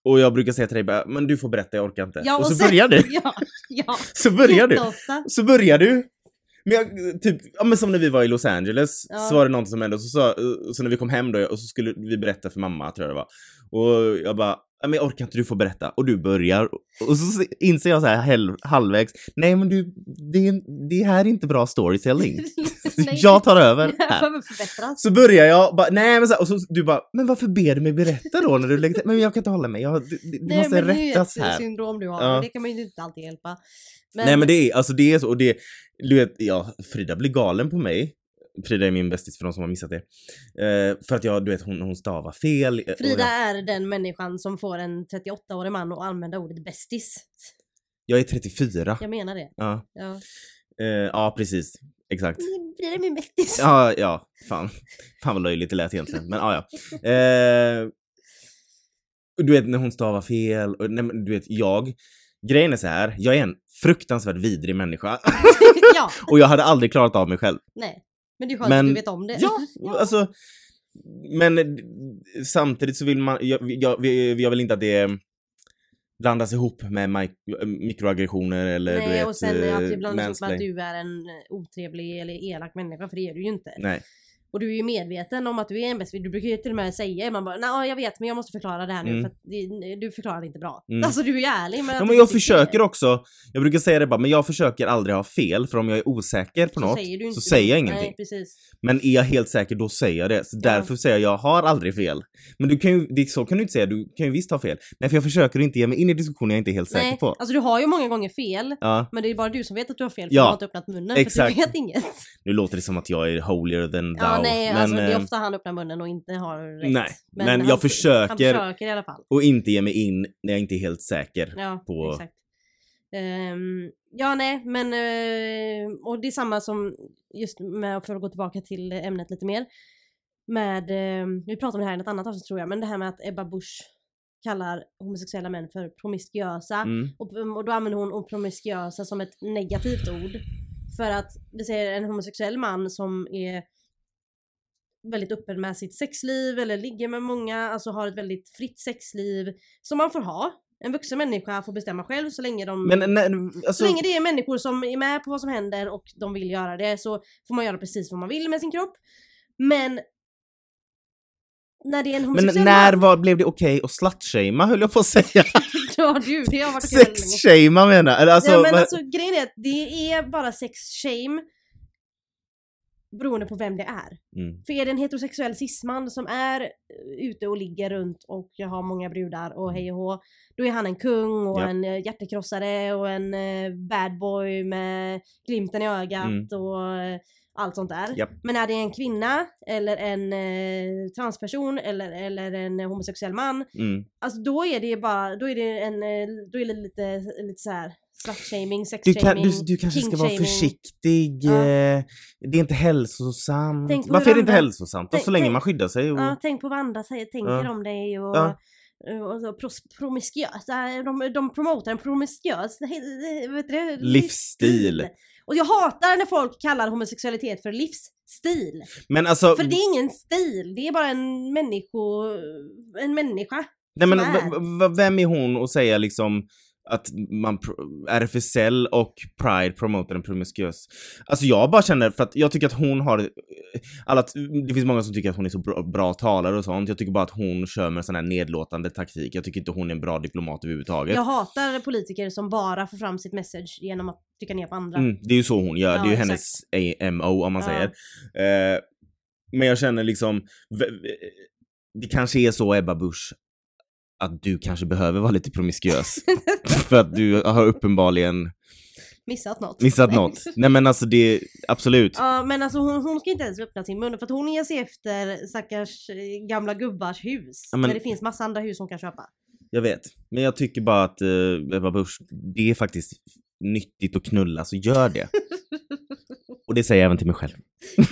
och 0.07 0.21
jag 0.21 0.33
brukar 0.33 0.53
säga 0.53 0.67
till 0.67 0.75
dig 0.75 0.85
bara, 0.85 1.05
men 1.07 1.27
du 1.27 1.37
får 1.37 1.49
berätta, 1.49 1.77
jag 1.77 1.85
orkar 1.87 2.03
inte. 2.05 2.23
Ja, 2.25 2.35
och, 2.35 2.41
och 2.41 2.47
så 2.47 2.55
sen- 2.55 2.69
börjar 2.69 2.89
du. 2.89 3.03
Ja, 3.11 3.35
ja. 3.69 3.97
Så 4.15 4.31
börjar 4.31 4.67
du. 4.67 4.79
Så 5.29 5.43
börjar 5.43 5.79
du. 5.79 6.05
Men 6.65 6.75
jag, 6.75 7.23
typ, 7.23 7.37
ja 7.59 7.65
men 7.65 7.79
som 7.79 7.93
när 7.93 7.99
vi 7.99 8.09
var 8.09 8.23
i 8.23 8.29
Los 8.29 8.45
Angeles, 8.45 9.07
Ja. 9.09 9.19
så 9.19 9.35
var 9.35 9.45
det 9.47 9.53
något 9.53 9.69
som 9.69 9.81
hände, 9.83 9.97
och 9.97 10.03
så, 10.03 10.09
sa, 10.09 10.35
så 10.75 10.83
när 10.83 10.91
vi 10.91 10.97
kom 10.97 11.09
hem 11.09 11.33
då, 11.33 11.47
och 11.47 11.59
så 11.61 11.67
skulle 11.67 11.95
vi 11.97 12.19
berätta 12.19 12.51
för 12.51 12.61
mamma, 12.61 12.91
tror 12.91 13.09
jag 13.09 13.17
det 13.17 13.21
var. 13.21 13.27
Och 13.71 14.19
jag 14.25 14.37
bara, 14.37 14.57
men 14.89 15.01
orkar 15.01 15.25
inte, 15.25 15.39
du 15.39 15.45
får 15.45 15.57
berätta. 15.57 15.89
Och 15.91 16.05
du 16.05 16.17
börjar, 16.23 16.69
och 17.09 17.17
så 17.19 17.43
inser 17.61 17.91
jag 17.91 18.01
så 18.03 18.07
här 18.09 18.57
halvvägs, 18.67 19.13
nej 19.37 19.57
men 19.57 19.69
du, 19.69 19.95
det, 20.33 20.49
är- 20.49 20.89
det 20.89 21.05
här 21.05 21.21
är 21.25 21.29
inte 21.29 21.47
bra 21.47 21.67
storytelling. 21.67 22.39
Jag 23.13 23.45
tar 23.45 23.57
över 23.57 23.93
här. 23.99 24.97
Så 24.97 25.11
börjar 25.11 25.45
jag 25.47 25.77
bara, 25.77 25.89
nej 25.91 26.19
men 26.21 26.29
så, 26.29 26.35
här, 26.35 26.41
och 26.41 26.49
så 26.49 26.59
du 26.69 26.83
bara, 26.85 27.01
men 27.13 27.27
varför 27.27 27.49
ber 27.49 27.75
du 27.75 27.81
mig 27.81 27.93
berätta 27.93 28.41
då 28.43 28.59
när 28.59 28.69
du 28.69 28.79
lägger? 28.79 29.03
Men 29.05 29.19
jag 29.19 29.35
kan 29.35 29.41
inte 29.41 29.51
hålla 29.51 29.69
mig, 29.69 29.83
jag, 29.83 30.03
det, 30.03 30.09
det, 30.33 30.39
Nej, 30.43 30.59
måste 30.59 30.75
men 30.75 30.87
det 30.87 30.93
är 31.03 31.09
rättas 31.09 31.37
ett 31.37 31.43
här. 31.43 31.59
syndrom 31.59 31.99
du 32.01 32.09
har, 32.09 32.23
Ja. 32.23 32.33
men 32.33 32.43
det 32.43 32.49
kan 32.49 32.63
man 32.63 32.71
ju 32.77 32.83
inte 32.83 33.03
alltid 33.03 33.25
hjälpa. 33.25 33.57
Nej 34.15 34.37
men 34.37 34.49
det 34.49 34.71
är, 34.71 34.77
alltså 34.77 34.93
det 34.93 35.13
är 35.13 35.19
så, 35.19 35.29
och 35.29 35.37
det, 35.37 35.57
du 35.99 36.15
vet, 36.17 36.33
ja, 36.39 36.75
Frida 36.93 37.17
blir 37.17 37.31
galen 37.31 37.71
på 37.71 37.79
mig. 37.79 38.15
Frida 38.65 38.87
är 38.87 38.91
min 38.91 39.11
bästis 39.11 39.39
för 39.39 39.45
de 39.45 39.53
som 39.53 39.61
har 39.63 39.69
missat 39.69 39.91
det. 39.91 39.97
Eh, 40.67 40.97
för 41.09 41.17
att 41.17 41.25
jag, 41.25 41.45
du 41.45 41.51
vet, 41.51 41.63
hon, 41.63 41.81
hon 41.83 41.97
stavar 41.97 42.33
fel. 42.33 42.79
eh, 42.87 42.95
Frida 42.99 43.19
jag, 43.19 43.29
är 43.59 43.63
den 43.63 43.89
människan 43.89 44.39
som 44.39 44.59
får 44.59 44.79
en 44.79 45.07
38-årig 45.07 45.73
man 45.73 45.93
att 45.93 45.99
använda 46.03 46.39
ordet 46.39 46.65
bästis. 46.65 47.17
jag 48.07 48.19
är 48.19 48.25
34. 48.25 48.99
Jag 49.01 49.11
menar 49.11 49.35
det. 49.35 49.49
Ja, 49.57 49.87
Ja. 49.95 50.21
eh, 50.81 50.87
ja 50.87 51.35
precis. 51.37 51.73
Exakt. 52.11 52.41
Frida 52.77 52.95
är 52.95 52.99
min 52.99 53.15
bästis. 53.15 53.57
Ja, 53.61 53.93
ja, 53.97 54.29
fan. 54.49 54.69
Fan 55.23 55.35
vad 55.35 55.43
löjligt 55.43 55.71
det 55.71 55.77
lät 55.77 55.95
egentligen, 55.95 56.29
men 56.29 56.39
ja, 56.39 56.67
ja. 57.03 57.09
Eh, 57.11 57.89
du 59.43 59.53
vet 59.53 59.69
när 59.69 59.79
hon 59.79 59.93
stavar 59.93 60.21
fel, 60.21 60.75
och, 60.75 60.91
nej, 60.91 61.05
men 61.05 61.25
du 61.25 61.33
vet 61.33 61.45
jag, 61.47 61.93
grejen 62.49 62.73
är 62.73 62.77
så 62.77 62.87
här, 62.87 63.15
jag 63.19 63.37
är 63.37 63.43
en 63.43 63.55
fruktansvärt 63.83 64.37
vidrig 64.37 64.77
människa. 64.77 65.19
ja, 65.95 66.11
och 66.31 66.39
jag 66.39 66.47
hade 66.47 66.65
aldrig 66.65 66.93
klarat 66.93 67.17
av 67.17 67.29
mig 67.29 67.39
själv. 67.39 67.59
nej. 67.75 68.03
Men 68.39 68.49
det 68.49 68.55
är 68.55 68.59
skönt 68.59 68.69
Men- 68.69 68.87
att 68.87 68.91
du 68.91 68.95
vet 68.95 69.09
om 69.09 69.27
det. 69.27 69.39
Ja, 69.41 69.99
alltså. 69.99 70.27
Men 71.39 71.59
eh, 71.59 71.65
samtidigt 72.45 72.97
så 72.97 73.05
vill 73.05 73.19
man, 73.19 73.39
jag, 73.41 73.71
jag, 73.71 74.07
jag 74.41 74.51
vill 74.51 74.61
inte 74.61 74.75
att 74.75 74.81
det 74.81 75.11
blandas 76.19 76.53
ihop 76.53 76.83
med 76.83 77.11
mik- 77.11 77.67
mikroaggressioner 77.67 78.67
eller 78.67 78.93
du 78.93 78.99
Nej, 78.99 79.09
vet, 79.09 79.27
och 79.27 79.37
sen 79.37 79.49
att 79.75 79.81
det 79.81 79.93
eh, 79.93 79.99
blandas 79.99 80.27
ihop 80.27 80.41
med 80.41 80.53
att 80.53 80.59
du 80.59 80.81
är 80.81 80.95
en 80.95 81.25
otrevlig 81.49 82.21
eller 82.21 82.35
elak 82.55 82.75
människa, 82.75 83.09
för 83.09 83.17
det 83.17 83.29
är 83.29 83.35
du 83.35 83.43
ju 83.43 83.49
inte. 83.49 83.75
Nej. 83.79 84.03
Och 84.57 84.61
du 84.61 84.73
är 84.73 84.77
ju 84.77 84.83
medveten 84.83 85.47
om 85.47 85.59
att 85.59 85.69
du 85.69 85.81
är 85.81 85.87
en 85.91 85.99
bästis. 85.99 86.23
Du 86.23 86.31
brukar 86.31 86.49
ju 86.49 86.57
till 86.57 86.71
och 86.71 86.77
med 86.77 86.95
säga 86.95 87.31
man 87.31 87.45
bara 87.45 87.57
nej 87.57 87.89
jag 87.89 87.97
vet 87.97 88.21
men 88.21 88.29
jag 88.29 88.35
måste 88.35 88.53
förklara 88.53 88.87
det 88.87 88.93
här 88.93 89.05
nu 89.05 89.11
Mm. 89.11 89.23
för 89.23 89.29
att 89.29 90.01
du 90.01 90.11
förklarar 90.11 90.41
det 90.41 90.47
inte 90.47 90.59
bra. 90.59 90.85
Mm. 90.93 91.05
Alltså 91.05 91.23
du 91.23 91.31
är 91.37 91.41
ju 91.41 91.45
ärlig 91.45 91.79
att 91.81 91.87
Ja, 92.01 92.05
men 92.05 92.17
jag 92.17 92.31
försöker 92.31 92.79
det. 92.79 92.85
också, 92.85 93.21
jag 93.53 93.63
brukar 93.63 93.79
säga 93.79 93.99
det 93.99 94.07
bara, 94.07 94.21
men 94.21 94.31
jag 94.31 94.47
försöker 94.47 94.87
aldrig 94.87 95.17
ha 95.17 95.25
fel 95.25 95.67
för 95.67 95.79
om 95.79 95.89
jag 95.89 95.99
är 95.99 96.09
osäker 96.09 96.67
på 96.67 96.73
Så 96.73 96.81
något 96.81 96.99
säger 96.99 97.31
så 97.33 97.41
säger 97.41 97.71
jag 97.71 97.79
ingenting. 97.79 98.03
Nej 98.03 98.15
precis. 98.17 98.57
Men 98.83 98.97
är 99.07 99.15
jag 99.15 99.23
helt 99.23 99.49
säker 99.49 99.75
då 99.75 99.89
säger 99.89 100.19
jag 100.19 100.31
det. 100.31 100.45
Så 100.47 100.57
Ja. 100.63 100.71
därför 100.71 100.97
säger 100.97 101.19
jag, 101.19 101.33
jag 101.33 101.39
har 101.39 101.63
aldrig 101.63 101.95
fel. 101.95 102.23
Men 102.59 102.69
du 102.69 102.79
kan 102.79 102.91
ju, 102.91 103.07
det, 103.07 103.31
så 103.31 103.45
kan 103.47 103.59
du 103.59 103.63
inte 103.63 103.73
säga, 103.73 103.87
du 103.87 104.09
kan 104.17 104.27
ju 104.27 104.33
visst 104.33 104.51
ha 104.51 104.59
fel. 104.59 104.77
Nej 105.01 105.11
för 105.11 105.17
jag 105.17 105.25
försöker 105.25 105.61
inte 105.61 105.79
ge 105.79 105.87
mig 105.87 105.99
in 106.03 106.11
i 106.11 106.15
diskussioner 106.15 106.55
jag 106.55 106.61
inte 106.61 106.71
är 106.71 106.73
helt 106.73 106.91
säker 106.91 107.07
Nej, 107.07 107.19
på. 107.19 107.33
alltså 107.33 107.53
du 107.53 107.59
har 107.59 107.81
ju 107.81 107.87
många 107.87 108.09
gånger 108.09 108.29
fel. 108.29 108.77
Ja, 108.81 109.09
Men 109.13 109.23
det 109.23 109.31
är 109.31 109.35
bara 109.35 109.49
du 109.49 109.65
som 109.65 109.75
vet 109.75 109.91
att 109.91 109.99
du 109.99 110.05
har 110.05 110.11
fel 110.11 110.29
för 110.29 110.35
Ja, 110.37 110.43
du 110.43 110.47
har 110.47 110.53
inte 110.53 110.65
öppnat 110.65 110.87
munnen 110.89 111.17
exakt. 111.17 111.55
för 111.55 111.61
du 111.61 111.67
vet 111.67 111.75
inget. 111.75 112.05
nu 112.45 112.53
låter 112.53 112.77
det 112.77 112.83
som 112.83 112.97
att 112.97 113.11
jag 113.11 113.31
är 113.33 113.41
holier 113.41 113.89
than 113.89 114.15
thou. 114.17 114.43
Nej 114.49 114.73
men, 114.73 114.83
alltså 114.83 114.97
det 114.97 115.03
är 115.03 115.11
eh, 115.19 115.23
ofta 115.25 115.37
han 115.37 115.55
öppnar 115.55 115.73
munnen 115.73 116.01
och 116.01 116.09
inte 116.09 116.33
har 116.35 116.81
rätt. 116.83 116.93
Nej, 116.93 117.11
men 117.33 117.49
han, 117.61 117.69
jag 117.69 117.81
försöker- 117.81 118.29
Han 118.29 118.39
försöker 118.39 118.87
i 118.87 118.91
alla 118.91 119.03
fall. 119.03 119.25
och 119.29 119.43
inte 119.43 119.71
ge 119.71 119.83
mig 119.83 120.07
in 120.07 120.27
när 120.43 120.53
jag 120.53 120.61
inte 120.61 120.75
är 120.75 120.79
helt 120.79 121.03
säker. 121.03 121.55
Ja, 121.57 121.85
på- 121.87 122.11
exakt. 122.13 122.33
Ehm, 123.13 123.91
ja, 124.13 124.35
nej, 124.35 124.63
men 124.65 124.87
eh, 124.93 125.93
och 126.05 126.21
det 126.21 126.27
är 126.29 126.33
samma 126.33 126.61
som 126.61 126.97
just 127.35 127.61
med, 127.61 128.05
för 128.05 128.15
att 128.15 128.21
gå 128.21 128.29
tillbaka 128.29 128.61
till 128.61 128.93
ämnet 128.93 129.31
lite 129.31 129.45
mer. 129.47 129.67
Med, 130.47 130.91
eh, 130.91 131.27
vi 131.47 131.57
pratade 131.57 131.75
om 131.79 131.81
det 131.81 131.91
här 131.91 131.99
i 131.99 132.01
ett 132.01 132.09
annat 132.09 132.27
avsnitt 132.27 132.45
tror 132.45 132.61
jag, 132.61 132.69
men 132.69 132.81
det 132.81 132.87
här 132.87 132.99
med 132.99 133.09
att 133.09 133.27
Ebba 133.27 133.45
Busch 133.45 133.81
kallar 134.43 134.85
homosexuella 134.99 135.49
män 135.49 135.69
för 135.69 135.89
promiskuösa. 135.89 136.77
Mm. 136.77 137.09
Och, 137.19 137.33
och 137.57 137.65
då 137.65 137.73
använder 137.73 137.99
hon 137.99 138.27
promiskuösa 138.27 139.05
som 139.05 139.21
ett 139.21 139.43
negativt 139.43 140.09
ord. 140.09 140.41
För 140.97 141.11
att 141.11 141.33
vi 141.53 141.65
säger 141.65 141.93
en 141.93 142.05
homosexuell 142.05 142.59
man 142.59 142.91
som 142.91 143.27
är 143.33 143.63
väldigt 145.11 145.33
öppen 145.33 145.61
med 145.61 145.77
sitt 145.77 145.95
sexliv 145.95 146.59
eller 146.59 146.77
ligger 146.77 147.09
med 147.09 147.23
många, 147.23 147.71
alltså 147.71 147.91
har 147.91 148.09
ett 148.09 148.19
väldigt 148.19 148.51
fritt 148.57 148.79
sexliv 148.79 149.47
som 149.83 149.99
man 149.99 150.11
får 150.11 150.21
ha. 150.21 150.53
En 150.85 150.93
vuxen 150.93 151.19
människa 151.19 151.63
får 151.63 151.73
bestämma 151.73 152.05
själv 152.05 152.31
så 152.31 152.43
länge 152.43 152.65
de 152.65 152.89
Men 152.89 153.15
nej, 153.15 153.31
så 153.31 153.69
alltså, 153.69 153.85
länge 153.85 154.03
det 154.03 154.17
är 154.17 154.21
människor 154.21 154.59
som 154.59 154.85
är 154.85 154.97
med 154.97 155.25
på 155.25 155.31
vad 155.31 155.41
som 155.41 155.51
händer 155.51 155.89
och 155.89 156.05
de 156.17 156.33
vill 156.33 156.51
göra 156.51 156.77
det 156.77 157.01
så 157.01 157.23
får 157.49 157.55
man 157.55 157.65
göra 157.65 157.79
precis 157.79 158.11
vad 158.11 158.21
man 158.21 158.29
vill 158.29 158.49
med 158.49 158.61
sin 158.61 158.71
kropp. 158.71 158.97
Men 159.59 160.01
när 161.85 162.03
det 162.03 162.11
är 162.11 162.17
en 162.17 162.23
men 162.23 162.29
homosexuell 162.29 162.65
när 162.65 162.93
man, 162.93 163.01
var, 163.01 163.17
blev 163.17 163.37
det 163.37 163.45
okej 163.45 163.81
att 163.83 163.91
slutshamea 163.91 164.67
höll 164.67 164.81
jag 164.81 164.93
på 164.93 165.01
att 165.01 165.07
säga. 165.07 165.45
har 165.97 166.21
du, 166.21 166.45
det 166.45 166.61
har 166.61 166.73
varit 166.73 166.85
okej. 166.85 167.05
Sexshamea 167.05 167.87
menar 167.87 168.13
jag. 168.13 168.29
Alltså, 168.29 168.51
ja, 168.51 168.63
men 168.63 168.73
vad- 168.73 168.81
alltså 168.81 168.97
grejen 168.97 169.35
är 169.35 169.43
att 169.43 169.55
det 169.57 170.13
är 170.13 170.23
bara 170.23 170.53
sex 170.53 170.73
shame 171.03 171.43
beroende 173.17 173.47
på 173.47 173.57
vem 173.57 173.77
det 173.77 173.83
är. 173.83 174.19
Mm. 174.43 174.63
För 174.67 174.73
är 174.73 174.85
det 174.85 174.91
en 174.91 174.99
heterosexuell 174.99 175.55
cisman 175.57 176.11
som 176.11 176.27
är 176.27 176.61
eh, 176.61 177.29
ute 177.29 177.47
och 177.49 177.57
ligger 177.57 177.91
runt 177.91 178.25
och 178.29 178.51
har 178.59 178.83
många 178.83 179.09
brudar 179.11 179.59
och 179.59 179.73
hej 179.73 179.93
och 179.93 179.99
hå, 179.99 180.19
då 180.57 180.65
är 180.67 180.71
han 180.71 180.87
en 180.87 180.97
kung 180.97 181.47
och 181.47 181.61
Ja. 181.61 181.69
en 181.69 181.85
eh, 181.85 182.07
hjärtekrossare 182.07 182.95
och 182.95 183.11
en 183.11 183.35
eh, 183.35 183.73
bad 183.75 184.19
boy 184.19 184.65
med 184.65 185.21
glimten 185.47 185.83
i 185.83 185.89
ögat 185.89 186.25
Mm. 186.27 186.47
och 186.63 187.21
allt 187.59 187.75
sånt 187.75 187.91
där. 187.91 188.19
Japp. 188.19 188.31
Men 188.43 188.57
är 188.57 188.67
det 188.67 188.73
en 188.73 188.91
kvinna 188.93 189.47
eller 189.67 189.97
en 189.97 190.33
eh, 190.33 191.09
transperson 191.17 191.79
eller, 191.79 192.11
eller 192.13 192.53
en 192.53 192.81
homosexuell 192.81 193.33
man, 193.33 193.65
Mm. 193.79 194.05
alltså 194.19 194.41
då 194.41 194.65
är 194.65 194.81
det 194.81 194.97
bara, 194.97 195.37
då 195.37 195.49
är 195.49 195.55
det 195.55 195.79
en, 195.81 196.01
då 196.51 196.59
är 196.59 196.65
det 196.67 196.75
lite, 196.75 197.19
lite 197.43 197.59
så 197.63 197.71
här 197.71 197.93
slut-shaming, 198.25 198.81
Du, 198.81 198.87
sex-shaming, 198.87 199.21
kan, 199.23 199.43
du, 199.43 199.51
du 199.65 199.77
kanske 199.77 200.01
ska 200.01 200.17
vara 200.17 200.29
försiktig. 200.31 201.45
Ja. 201.45 201.53
eh, 201.53 202.05
Det 202.51 202.59
är 202.59 202.61
inte 202.61 202.75
hälsosamt. 202.75 203.91
Varför 204.09 204.25
hur 204.25 204.31
är 204.31 204.35
det 204.35 204.41
inte 204.41 204.53
hälsosamt? 204.53 205.09
Tänk- 205.13 205.25
så 205.25 205.31
länge 205.31 205.45
tänk- 205.45 205.53
man 205.53 205.61
skyddar 205.61 205.89
sig. 205.89 206.13
Och... 206.13 206.19
Ja, 206.19 206.37
tänk 206.43 206.61
på 206.61 206.69
vad 206.69 206.79
andra 206.79 207.03
säger, 207.03 207.25
tänker 207.25 207.53
Ja. 207.65 207.71
om 207.71 207.83
dig 207.83 208.19
och, 208.19 208.37
Ja. 208.37 208.57
och 209.35 209.41
så 209.41 209.53
pros, 209.53 209.79
promiskuös. 209.99 210.67
De, 211.05 211.33
de 211.35 211.55
promotar 211.55 211.91
en 211.93 211.99
promiskuös 211.99 212.79
vet 213.51 213.69
du? 213.69 213.97
Livsstil. 214.01 215.09
Och 215.47 215.57
jag 215.57 215.65
hatar 215.65 216.17
när 216.19 216.27
folk 216.27 216.61
kallar 216.61 216.89
homosexualitet 216.91 217.63
för 217.63 217.73
livsstil. 217.73 218.83
Men 219.09 219.27
alltså, 219.27 219.57
För 219.57 219.65
det 219.65 219.77
är 219.77 219.95
ingen 219.95 220.11
stil, 220.11 220.75
det 220.77 220.89
är 220.89 220.93
bara 220.93 221.09
en 221.09 221.53
människo, 221.53 222.23
en 223.03 223.15
människa. 223.15 223.65
nej, 223.97 224.09
men, 224.09 224.21
är. 224.21 224.97
vem 224.97 225.19
är 225.19 225.25
hon 225.27 225.63
att 225.63 225.71
säga 225.71 225.99
liksom 225.99 226.43
att 226.91 227.07
man, 227.31 227.59
RFSL 228.09 228.87
och 228.87 229.15
Pride 229.43 229.73
promotar 229.75 230.15
en 230.15 230.23
promiskuös. 230.23 230.87
Alltså 231.27 231.45
jag 231.47 231.71
bara 231.71 231.83
känner, 231.83 232.11
för 232.11 232.23
att 232.23 232.37
jag 232.37 232.53
tycker 232.53 232.67
att 232.67 232.73
hon 232.73 233.01
har, 233.01 233.29
alla, 234.07 234.25
det 234.69 234.75
finns 234.75 234.87
många 234.87 235.03
som 235.03 235.15
tycker 235.15 235.31
att 235.31 235.37
hon 235.37 235.47
är 235.47 235.51
så 235.51 235.59
bra, 235.59 235.83
bra 235.83 236.15
talare 236.15 236.59
och 236.59 236.65
sånt. 236.65 236.89
Jag 236.89 236.99
tycker 236.99 237.13
bara 237.13 237.25
att 237.25 237.31
hon 237.31 237.67
kör 237.67 237.91
med 237.91 238.05
sån 238.05 238.15
här 238.15 238.23
nedlåtande 238.23 238.91
taktik. 238.91 239.35
Jag 239.35 239.45
tycker 239.45 239.61
inte 239.61 239.71
hon 239.71 239.91
är 239.91 239.95
en 239.95 240.01
bra 240.01 240.19
diplomat 240.19 240.65
överhuvudtaget. 240.65 241.15
Jag 241.15 241.25
hatar 241.25 241.81
politiker 241.81 242.31
som 242.31 242.49
bara 242.49 242.87
får 242.87 242.97
fram 242.97 243.19
sitt 243.19 243.33
message 243.33 243.79
genom 243.83 244.09
att 244.09 244.21
trycka 244.41 244.55
ner 244.55 244.67
på 244.67 244.75
andra. 244.75 244.99
Mm, 244.99 245.17
det 245.23 245.35
är 245.35 245.37
ju 245.39 245.43
så 245.45 245.61
hon 245.61 245.77
gör, 245.77 245.97
Ja, 245.97 246.03
det 246.03 246.09
är 246.09 246.11
ju 246.27 246.33
exakt. 246.33 246.73
hennes 246.73 247.23
AMO 247.23 247.45
om 247.45 247.53
man 247.53 247.63
Ja. 247.63 247.69
säger. 247.69 248.75
Eh, 248.75 248.81
men 249.53 249.69
jag 249.69 249.79
känner 249.79 250.05
liksom, 250.05 250.43
det 252.03 252.09
kanske 252.09 252.39
är 252.41 252.51
så 252.51 252.75
Ebba 252.75 252.95
Busch, 252.95 253.33
att 254.19 254.43
du 254.43 254.59
kanske 254.59 254.87
behöver 254.87 255.21
vara 255.21 255.31
lite 255.33 255.51
promiskuös. 255.51 256.17
för 256.89 256.97
att 256.97 257.15
du 257.15 257.43
har 257.43 257.67
uppenbarligen 257.67 258.51
Missat 259.27 259.61
något. 259.61 259.83
missat 259.83 260.15
något. 260.15 260.43
Nej 260.57 260.71
men 260.71 260.87
alltså 260.87 261.07
det, 261.07 261.41
absolut. 261.69 262.13
Ja 262.19 262.45
men 262.45 262.63
alltså 262.63 262.79
hon, 262.79 263.03
hon 263.03 263.21
ska 263.21 263.31
inte 263.31 263.45
ens 263.45 263.59
öppna 263.61 263.85
sin 263.85 263.99
mun 263.99 264.19
för 264.19 264.25
att 264.27 264.31
hon 264.31 264.49
ger 264.53 264.65
sig 264.65 264.79
efter 264.79 265.47
stackars 265.47 266.11
eh, 266.11 266.47
gamla 266.49 266.75
gubbars 266.75 267.25
hus. 267.25 267.69
Ja, 267.73 267.79
men- 267.79 267.89
När 267.89 267.95
det 267.95 268.01
finns 268.01 268.23
massa 268.23 268.45
andra 268.45 268.61
hus 268.61 268.79
hon 268.79 268.89
kan 268.89 268.99
köpa. 268.99 269.23
Jag 269.71 269.83
vet. 269.83 270.01
Men 270.31 270.43
jag 270.43 270.57
tycker 270.57 270.81
bara 270.81 271.05
att 271.05 271.21
eh, 271.21 271.77
Ebba 271.77 271.91
Busch, 271.91 272.19
det 272.55 272.71
är 272.71 272.75
faktiskt 272.75 273.13
nyttigt 273.61 274.17
att 274.17 274.25
knulla, 274.25 274.65
så 274.65 274.77
gör 274.77 275.09
det. 275.09 275.29
Och 276.67 276.75
det 276.75 276.85
säger 276.85 277.03
jag 277.03 277.07
även 277.07 277.19
till 277.19 277.27
mig 277.27 277.37
själv. 277.37 277.53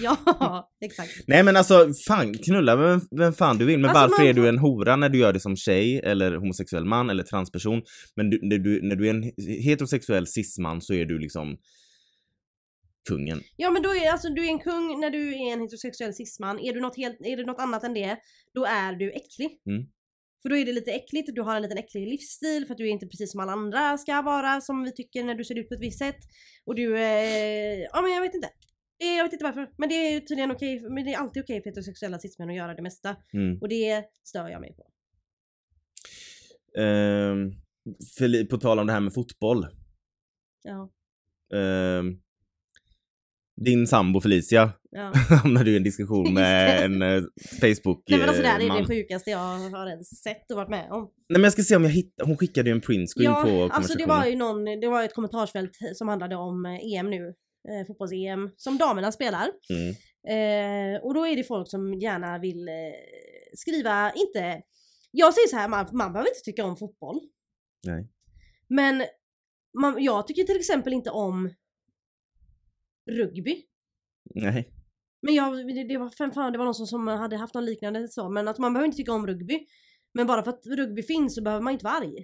ja, 0.02 0.70
exakt. 0.84 1.10
Nej 1.26 1.42
men 1.42 1.56
alltså, 1.56 1.88
fan, 2.08 2.34
knulla 2.34 2.76
vem, 2.76 3.00
vem 3.18 3.32
fan 3.32 3.58
du 3.58 3.64
vill. 3.64 3.80
Men 3.80 3.90
Alltså, 3.90 4.02
varför 4.02 4.22
man 4.22 4.28
är 4.28 4.32
du 4.32 4.48
en 4.48 4.58
hora 4.58 4.96
när 4.96 5.08
du 5.08 5.18
gör 5.18 5.32
det 5.32 5.40
som 5.40 5.56
tjej 5.56 5.98
eller 5.98 6.36
homosexuell 6.36 6.84
man 6.84 7.10
eller 7.10 7.22
transperson? 7.22 7.82
Men 8.16 8.30
du, 8.30 8.40
när, 8.42 8.58
du, 8.58 8.82
när 8.82 8.96
du 8.96 9.06
är 9.06 9.10
en 9.10 9.32
heterosexuell 9.64 10.26
cisman 10.26 10.80
så 10.80 10.94
är 10.94 11.04
du 11.04 11.18
liksom 11.18 11.56
kungen. 13.08 13.40
Ja 13.56 13.70
men 13.70 13.82
då 13.82 13.88
är 13.88 14.10
alltså 14.10 14.28
du 14.28 14.44
är 14.44 14.48
en 14.48 14.58
kung 14.58 15.00
när 15.00 15.10
du 15.10 15.28
är 15.34 15.52
en 15.52 15.60
heterosexuell 15.60 16.14
cisman. 16.14 16.60
Är 16.60 16.72
du 16.72 16.80
något, 16.80 16.96
helt, 16.96 17.16
är 17.20 17.36
du 17.36 17.44
något 17.44 17.60
annat 17.60 17.84
än 17.84 17.94
det, 17.94 18.16
då 18.54 18.64
är 18.64 18.92
du 18.92 19.10
äcklig. 19.10 19.48
Mm. 19.66 19.84
För 20.44 20.48
då 20.48 20.57
är 20.57 20.64
det 20.64 20.72
lite 20.72 20.90
äckligt, 20.92 21.35
du 21.35 21.42
har 21.42 21.57
en 21.57 21.62
liten 21.62 21.78
äcklig 21.78 22.09
livsstil 22.09 22.66
för 22.66 22.74
att 22.74 22.78
du 22.78 22.85
är 22.85 22.90
inte 22.90 23.07
precis 23.07 23.33
som 23.33 23.40
alla 23.40 23.52
andra 23.52 23.98
ska 23.98 24.22
vara 24.22 24.61
som 24.61 24.83
vi 24.85 24.92
tycker 24.92 25.24
när 25.24 25.35
du 25.35 25.44
ser 25.44 25.59
ut 25.59 25.68
på 25.68 25.74
ett 25.74 25.80
visst 25.80 25.98
sätt. 25.98 26.16
Och 26.64 26.74
du, 26.74 26.98
eh, 26.98 27.78
ja 27.92 28.02
men 28.02 28.12
jag 28.12 28.20
vet 28.20 28.35
inte. 28.35 28.48
Eh, 29.02 29.16
Jag 29.16 29.24
vet 29.24 29.33
inte 29.33 29.44
varför, 29.44 29.70
men 29.78 29.88
det 29.88 29.94
är 29.94 30.20
tydligen 30.20 30.50
okej, 30.50 30.80
men 30.90 31.04
det 31.04 31.14
är 31.14 31.18
alltid 31.18 31.42
okej 31.42 31.62
för 31.62 31.70
heterosexuella 31.70 32.18
cismän 32.18 32.50
att 32.50 32.57
göra 32.57 32.74
det 32.74 32.83
mesta. 32.83 33.16
Mm. 33.33 33.59
Och 33.61 33.68
det 33.68 34.04
stör 34.24 34.48
jag 34.48 34.61
mig 34.61 34.74
på. 34.76 34.90
Ehm, 36.80 37.52
för, 38.18 38.44
på 38.46 38.59
tal 38.59 38.78
om 38.78 38.87
det 38.87 38.92
här 38.92 39.00
med 39.00 39.14
fotboll. 39.14 39.66
Ja, 40.62 40.90
Ehm, 41.54 42.20
din 43.57 43.87
sambo 43.87 44.20
Felicia 44.20 44.72
ja. 44.94 45.12
hamnade 45.42 45.70
i 45.70 45.76
en 45.76 45.83
diskussion 45.83 46.35
med 46.35 46.85
en 46.85 47.02
eh, 47.02 47.22
Facebook 47.61 48.04
Nej 48.09 48.18
men 48.18 48.28
alltså 48.28 48.42
det 48.42 48.48
här 48.48 48.61
eh, 48.61 48.64
är 48.64 48.68
man. 48.68 48.78
det 48.78 48.87
sjukaste 48.87 49.30
jag 49.30 49.38
har 49.38 49.87
ens 49.87 50.22
sett 50.22 50.50
och 50.50 50.57
varit 50.57 50.70
med 50.70 50.90
om. 50.90 51.02
Nej 51.02 51.40
men 51.40 51.42
jag 51.42 51.52
ska 51.52 51.62
se 51.62 51.76
om 51.76 51.85
jag 51.85 51.90
hittar, 51.90 52.24
hon 52.24 52.37
skickade 52.37 52.68
ju 52.68 52.74
en 52.74 52.80
printscreen 52.80 53.33
Ja, 53.33 53.42
på 53.42 53.74
alltså 53.74 53.98
det 53.98 54.07
var 54.07 54.26
ju 54.26 54.37
någon, 54.37 54.64
det 54.64 54.88
var 54.88 55.02
ett 55.02 55.14
kommentarsfält 55.14 55.78
som 55.94 56.09
handlade 56.09 56.37
om 56.37 56.66
eh, 56.66 56.98
EM 56.98 57.11
nu. 57.11 57.35
Eh, 57.68 57.87
fotbolls-EM 57.87 58.50
som 58.57 58.78
damerna 58.78 59.12
spelar. 59.12 59.50
Mm. 59.70 59.94
Eh, 60.28 61.02
och 61.02 61.14
då 61.14 61.26
är 61.26 61.37
det 61.37 61.44
folk 61.44 61.70
som 61.70 61.94
gärna 61.94 62.38
vill 62.38 62.68
eh, 62.68 62.74
skriva, 63.54 64.12
inte... 64.12 64.62
Jag 65.11 65.35
säger 65.35 65.48
så 65.48 65.57
här, 65.57 65.68
man, 65.68 65.88
man 65.92 66.12
behöver 66.12 66.30
inte 66.30 66.40
tycka 66.44 66.64
om 66.64 66.76
fotboll. 66.76 67.20
Nej. 67.87 68.09
Men 68.68 69.04
man, 69.80 70.02
jag 70.02 70.26
tycker 70.26 70.44
till 70.44 70.57
exempel 70.57 70.92
inte 70.92 71.11
om 71.11 71.54
rugby. 73.11 73.62
Nej. 74.35 74.70
Men 75.24 75.34
jag, 75.34 75.66
det, 75.74 75.88
det 75.88 75.98
var 75.98 76.10
fan, 76.10 76.32
fan, 76.32 76.52
det 76.52 76.58
var 76.58 76.64
någon 76.64 76.74
som, 76.74 76.87
som 76.87 77.06
hade 77.06 77.37
haft 77.37 77.54
någon 77.54 77.64
liknande 77.64 78.08
så, 78.08 78.28
men 78.30 78.48
att 78.48 78.58
man 78.58 78.72
behöver 78.72 78.87
inte 78.87 78.96
tycka 78.96 79.12
om 79.12 79.26
rugby. 79.26 79.58
Men 80.14 80.26
bara 80.26 80.42
för 80.42 80.50
att 80.50 80.66
rugby 80.66 81.02
finns 81.02 81.34
så 81.34 81.42
behöver 81.42 81.62
man 81.64 81.72
inte 81.72 81.84
vara 81.84 81.94
arg. 81.94 82.14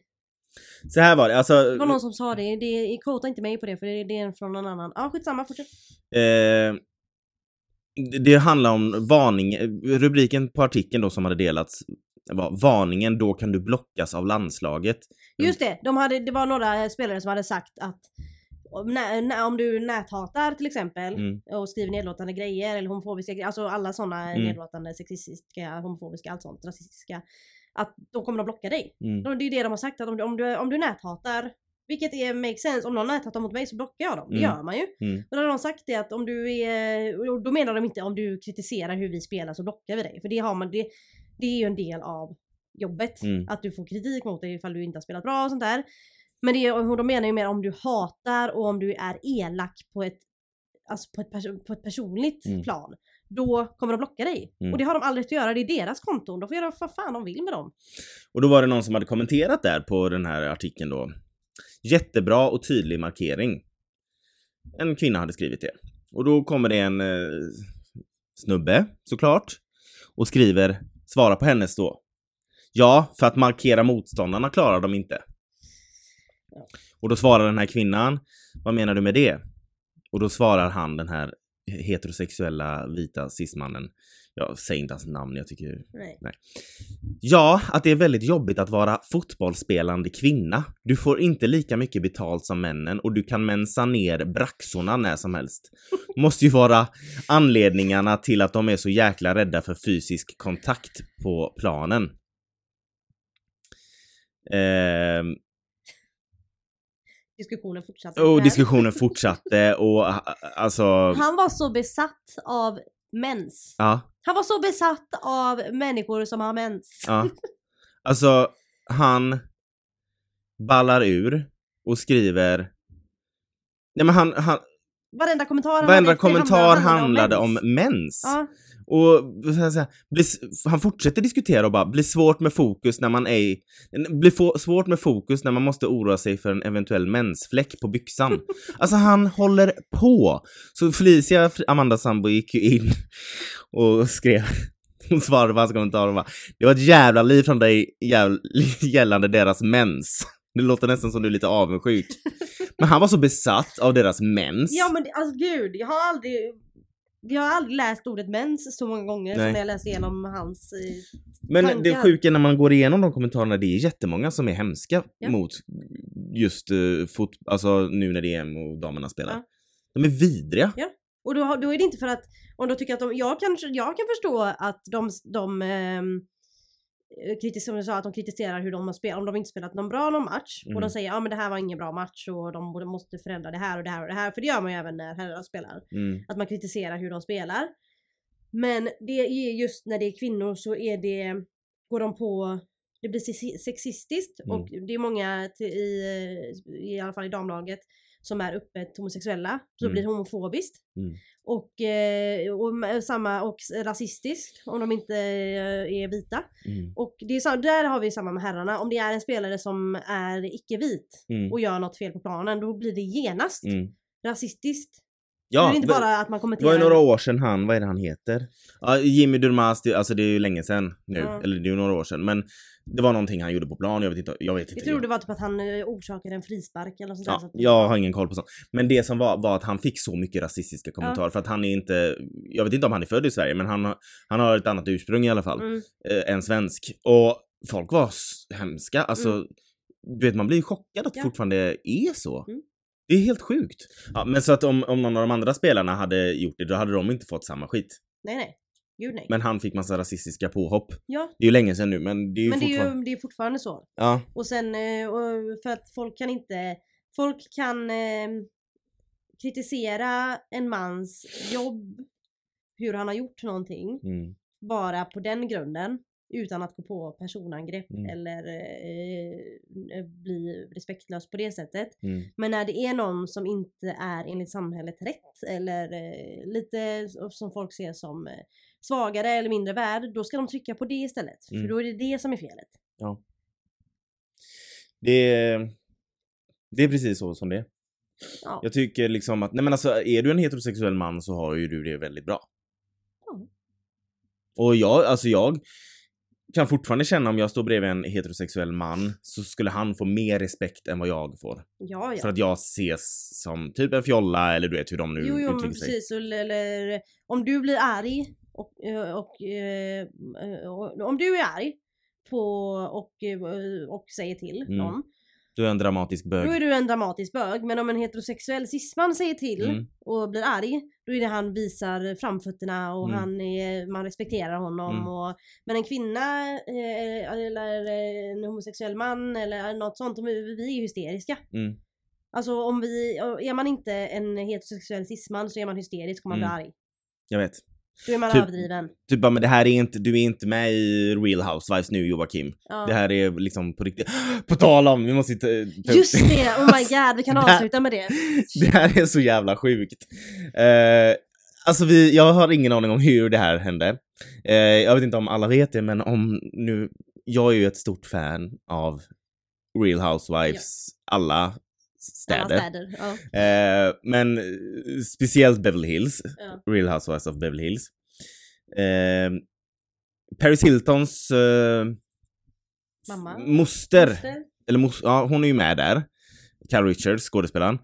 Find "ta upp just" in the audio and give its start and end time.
345.86-346.12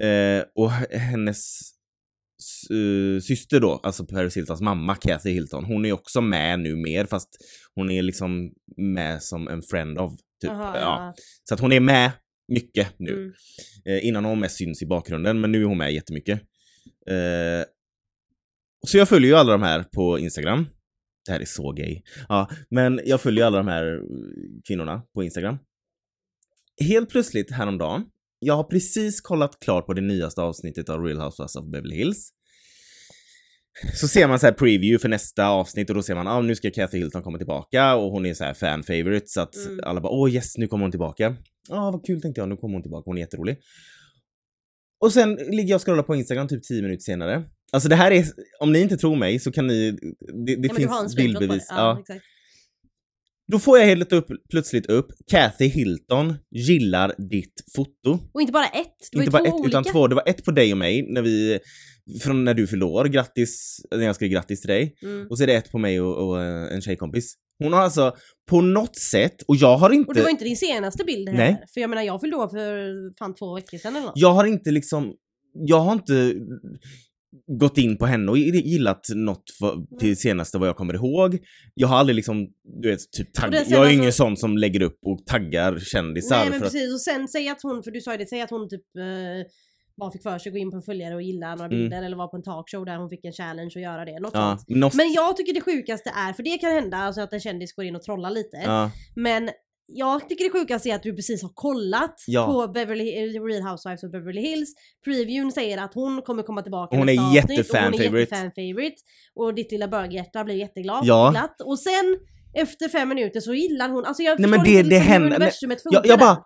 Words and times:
Eh, 0.00 0.44
och 0.54 0.70
hennes 0.90 1.60
eh, 2.70 3.20
syster 3.22 3.60
då, 3.60 3.80
alltså 3.82 4.06
Paris 4.06 4.36
Hiltons 4.36 4.60
mamma, 4.60 4.94
Kathy 4.94 5.30
Hilton, 5.30 5.64
hon 5.64 5.84
är 5.84 5.92
också 5.92 6.20
med 6.20 6.60
nu 6.60 6.76
mer 6.76 7.04
fast 7.06 7.28
hon 7.74 7.90
är 7.90 8.02
liksom 8.02 8.52
med 8.76 9.22
som 9.22 9.48
en 9.48 9.62
friend 9.62 9.98
of. 9.98 10.12
Typ. 10.40 10.50
Jaha, 10.50 10.72
ja. 10.74 10.80
ja. 10.80 11.14
Så 11.48 11.54
att 11.54 11.60
hon 11.60 11.72
är 11.72 11.80
med 11.80 12.10
mycket 12.48 12.88
nu. 12.98 13.12
Mm. 13.12 13.32
Eh, 13.84 14.06
innan 14.06 14.24
hon 14.24 14.40
mest 14.40 14.56
syns 14.56 14.82
i 14.82 14.86
bakgrunden, 14.86 15.40
men 15.40 15.52
nu 15.52 15.60
är 15.60 15.64
hon 15.64 15.78
med 15.78 15.94
jättemycket. 15.94 16.40
Eh, 17.10 17.64
så 18.86 18.98
jag 18.98 19.08
följer 19.08 19.30
ju 19.30 19.36
alla 19.36 19.52
de 19.52 19.62
här 19.62 19.82
på 19.82 20.18
Instagram. 20.18 20.66
Det 21.26 21.32
här 21.32 21.40
är 21.40 21.44
så 21.44 21.72
gay. 21.72 22.02
Ja, 22.28 22.50
men 22.70 23.00
jag 23.04 23.20
följer 23.20 23.44
alla 23.44 23.56
de 23.58 23.68
här 23.68 23.94
eh, 23.94 24.00
kvinnorna 24.66 25.02
på 25.14 25.22
Instagram. 25.24 25.58
Helt 26.80 27.10
plötsligt 27.10 27.50
häromdagen 27.50 28.04
jag 28.38 28.56
har 28.56 28.64
precis 28.64 29.20
kollat 29.20 29.60
klart 29.60 29.86
på 29.86 29.94
det 29.94 30.00
nyaste 30.00 30.40
avsnittet 30.42 30.88
av 30.88 31.04
Real 31.04 31.20
Housewives 31.20 31.56
of 31.56 31.66
Beverly 31.66 31.96
Hills. 31.96 32.30
Så 33.94 34.08
ser 34.08 34.28
man 34.28 34.38
så 34.38 34.46
här 34.46 34.52
preview 34.52 34.98
för 34.98 35.08
nästa 35.08 35.46
avsnitt 35.48 35.90
och 35.90 35.96
då 35.96 36.02
ser 36.02 36.14
man 36.14 36.26
ah, 36.26 36.40
nu 36.40 36.54
ska 36.54 36.70
Kathy 36.70 36.98
Hilton 36.98 37.22
komma 37.22 37.38
tillbaka 37.38 37.94
och 37.94 38.10
hon 38.12 38.26
är 38.26 38.34
så 38.34 38.44
här 38.44 38.54
fan 38.54 38.82
favorite 38.82 39.26
så 39.28 39.40
att 39.40 39.56
Mm. 39.56 39.80
alla 39.84 40.00
bara 40.00 40.12
åh 40.12 40.30
yes 40.34 40.58
nu 40.58 40.66
kommer 40.66 40.84
hon 40.84 40.90
tillbaka. 40.90 41.36
Ja 41.68 41.90
vad 41.90 42.06
kul 42.06 42.22
tänkte 42.22 42.40
jag, 42.40 42.48
nu 42.48 42.56
kommer 42.56 42.74
hon 42.74 42.82
tillbaka, 42.82 43.02
hon 43.10 43.16
är 43.16 43.20
jätterolig. 43.20 43.58
Och 45.00 45.12
sen 45.12 45.34
ligger 45.34 45.70
jag 45.70 45.76
och 45.76 45.82
scrollar 45.86 46.02
på 46.02 46.14
Instagram 46.14 46.48
typ 46.48 46.62
10 46.62 46.82
minuter 46.82 47.02
senare. 47.02 47.44
Alltså 47.72 47.88
det 47.88 47.96
här 47.96 48.10
är, 48.10 48.24
om 48.60 48.72
ni 48.72 48.80
inte 48.80 48.96
tror 48.96 49.16
mig 49.16 49.38
så 49.38 49.52
kan 49.52 49.66
ni, 49.66 49.90
det, 50.46 50.56
det 50.56 50.68
Ja, 50.68 50.74
finns 50.74 51.16
bildbevis. 51.16 51.66
Ja, 51.70 52.04
Ja. 52.08 52.14
Då 53.52 53.58
får 53.58 53.78
jag 53.78 53.86
helt 53.86 54.12
upp, 54.12 54.26
plötsligt 54.50 54.86
upp, 54.86 55.12
Kathy 55.30 55.66
Hilton 55.66 56.34
gillar 56.50 57.14
ditt 57.30 57.64
foto. 57.76 58.18
Och 58.32 58.40
inte 58.40 58.52
bara 58.52 58.66
ett, 58.66 59.08
det 59.12 59.18
var 59.18 59.22
Inte 59.24 59.30
bara 59.32 59.42
två 59.42 59.48
ett 59.48 59.54
olika. 59.54 59.68
utan 59.68 59.84
två. 59.84 60.06
Det 60.08 60.14
var 60.14 60.22
ett 60.26 60.44
på 60.44 60.50
dig 60.50 60.72
och 60.72 60.78
mig 60.78 61.06
när 61.12 61.22
vi, 61.22 61.58
från 62.22 62.44
när 62.44 62.54
du 62.54 62.66
fyllde 62.66 62.84
år. 62.84 63.04
Grattis, 63.04 63.80
när 63.90 64.04
jag 64.04 64.14
skrev 64.14 64.30
grattis 64.30 64.60
till 64.60 64.68
dig. 64.68 64.96
Mm. 65.02 65.26
Och 65.30 65.38
så 65.38 65.42
är 65.42 65.46
det 65.46 65.54
ett 65.54 65.70
på 65.70 65.78
mig 65.78 66.00
och, 66.00 66.28
och 66.28 66.42
eh, 66.42 66.74
en 66.74 66.80
tjejkompis. 66.82 67.34
Hon 67.58 67.72
har 67.72 67.80
alltså 67.80 68.14
på 68.50 68.60
något 68.60 68.96
sätt, 68.96 69.42
och 69.48 69.56
jag 69.56 69.76
har 69.76 69.90
inte, 69.90 70.08
Och 70.08 70.14
det 70.14 70.22
var 70.22 70.30
inte 70.30 70.44
din 70.44 70.56
senaste 70.56 71.04
bild 71.04 71.24
Nej. 71.28 71.36
heller. 71.36 71.64
För 71.74 71.80
jag 71.80 71.90
menar 71.90 72.02
jag 72.02 72.20
fyllde 72.20 72.36
år 72.36 72.48
för 72.48 73.18
fan 73.18 73.34
två 73.34 73.54
veckor 73.54 73.78
sedan 73.78 73.96
eller 73.96 74.06
något. 74.06 74.12
jag 74.16 74.32
har 74.32 74.44
inte 74.44 74.70
liksom, 74.70 75.14
jag 75.52 75.80
har 75.80 75.92
inte 75.92 76.34
gått 77.60 77.78
in 77.78 77.98
på 77.98 78.06
henne 78.06 78.30
och 78.30 78.38
gillat 78.38 79.06
något 79.14 79.44
för, 79.58 79.98
till 79.98 80.16
senaste 80.16 80.58
vad 80.58 80.68
jag 80.68 80.76
kommer 80.76 80.94
ihåg. 80.94 81.38
Jag 81.74 81.88
har 81.88 81.96
aldrig 81.96 82.16
liksom, 82.16 82.46
du 82.82 82.88
vet, 82.90 83.00
typ 83.12 83.28
Och 83.28 83.34
tagg, 83.34 83.50
det 83.52 83.58
sen 83.64 83.70
jag 83.70 83.78
är 83.80 83.84
alltså- 83.84 84.00
ingen 84.00 84.12
sån 84.12 84.36
som 84.36 84.58
lägger 84.58 84.82
upp 84.82 84.98
och 85.06 85.26
taggar 85.26 85.78
kändisar. 85.78 86.36
Nej 86.36 86.50
men 86.50 86.58
för 86.58 86.66
att, 86.66 86.72
precis 86.72 86.94
och 86.94 87.00
sen 87.00 87.28
säg 87.28 87.48
att 87.48 87.62
hon, 87.62 87.82
för 87.82 87.90
du 87.90 88.00
sa 88.00 88.12
ju 88.12 88.18
det, 88.18 88.26
säg 88.28 88.40
att 88.40 88.50
hon 88.50 88.68
typ 88.68 88.96
eh, 88.98 89.46
bara 89.96 90.10
fick 90.10 90.22
för 90.22 90.38
sig 90.38 90.50
att 90.50 90.54
gå 90.54 90.58
in 90.58 90.70
på 90.70 90.76
en 90.76 90.82
följare 90.82 91.14
och 91.14 91.22
gilla 91.22 91.54
några 91.54 91.64
Mm. 91.66 91.78
bilder 91.78 92.02
eller 92.02 92.16
var 92.16 92.28
på 92.28 92.36
en 92.36 92.42
talkshow 92.42 92.84
där 92.84 92.96
hon 92.96 93.08
fick 93.10 93.24
en 93.24 93.32
challenge 93.32 93.72
och 93.76 93.82
göra 93.82 94.04
det. 94.04 94.20
Något 94.20 94.34
ja, 94.34 94.58
sånt. 94.68 94.94
Men 94.94 95.12
jag 95.12 95.36
tycker 95.36 95.54
det 95.54 95.60
sjukaste 95.60 96.10
är, 96.10 96.32
för 96.32 96.42
det 96.42 96.58
kan 96.58 96.70
hända 96.72 96.96
alltså 96.96 97.20
att 97.20 97.32
en 97.32 97.40
kändis 97.40 97.74
går 97.74 97.84
in 97.84 97.96
och 97.96 98.02
trollar 98.02 98.30
lite. 98.30 98.56
ja, 98.64 98.90
Men 99.16 99.50
jag 99.88 100.28
tycker 100.28 100.44
det 100.44 100.50
sjukaste 100.50 100.88
är 100.90 100.94
att 100.94 101.02
du 101.02 101.14
precis 101.16 101.42
har 101.42 101.50
kollat 101.54 102.14
Ja. 102.26 102.46
på 102.46 102.72
Beverly, 102.72 103.08
eh, 103.18 103.42
Real 103.42 103.62
Housewives 103.62 104.02
of 104.04 104.10
Beverly 104.12 104.40
Hills. 104.40 104.74
Previewn 105.04 105.52
säger 105.52 105.78
att 105.78 105.94
hon 105.94 106.22
kommer 106.22 106.42
komma 106.42 106.62
tillbaka 106.62 106.96
Hon 106.96 107.08
är 107.08 107.20
avsnitt, 107.20 107.50
jättefan 107.58 107.94
och. 109.34 109.44
Och 109.44 109.54
ditt 109.54 109.72
lilla 109.72 109.88
böghjärta 109.88 110.44
blir 110.44 110.54
jätteglad. 110.54 111.00
Ja. 111.04 111.30
glatt. 111.30 111.60
Och 111.60 111.78
sen 111.78 112.18
efter 112.54 112.88
fem 112.88 113.08
minuter 113.08 113.40
så 113.40 113.54
gillar 113.54 113.88
hon, 113.88 114.04
alltså 114.04 114.22
jag 114.22 114.40
Nej, 114.40 114.50
men 114.50 114.60
förstår 114.60 114.72
det- 114.74 114.78
inte 114.80 114.88
det 114.90 114.96
liksom 114.98 115.22
hur 115.22 115.26
universumet 115.30 115.82
funkar 115.82 115.98
jag, 115.98 116.06
jag 116.06 116.18
bara, 116.18 116.38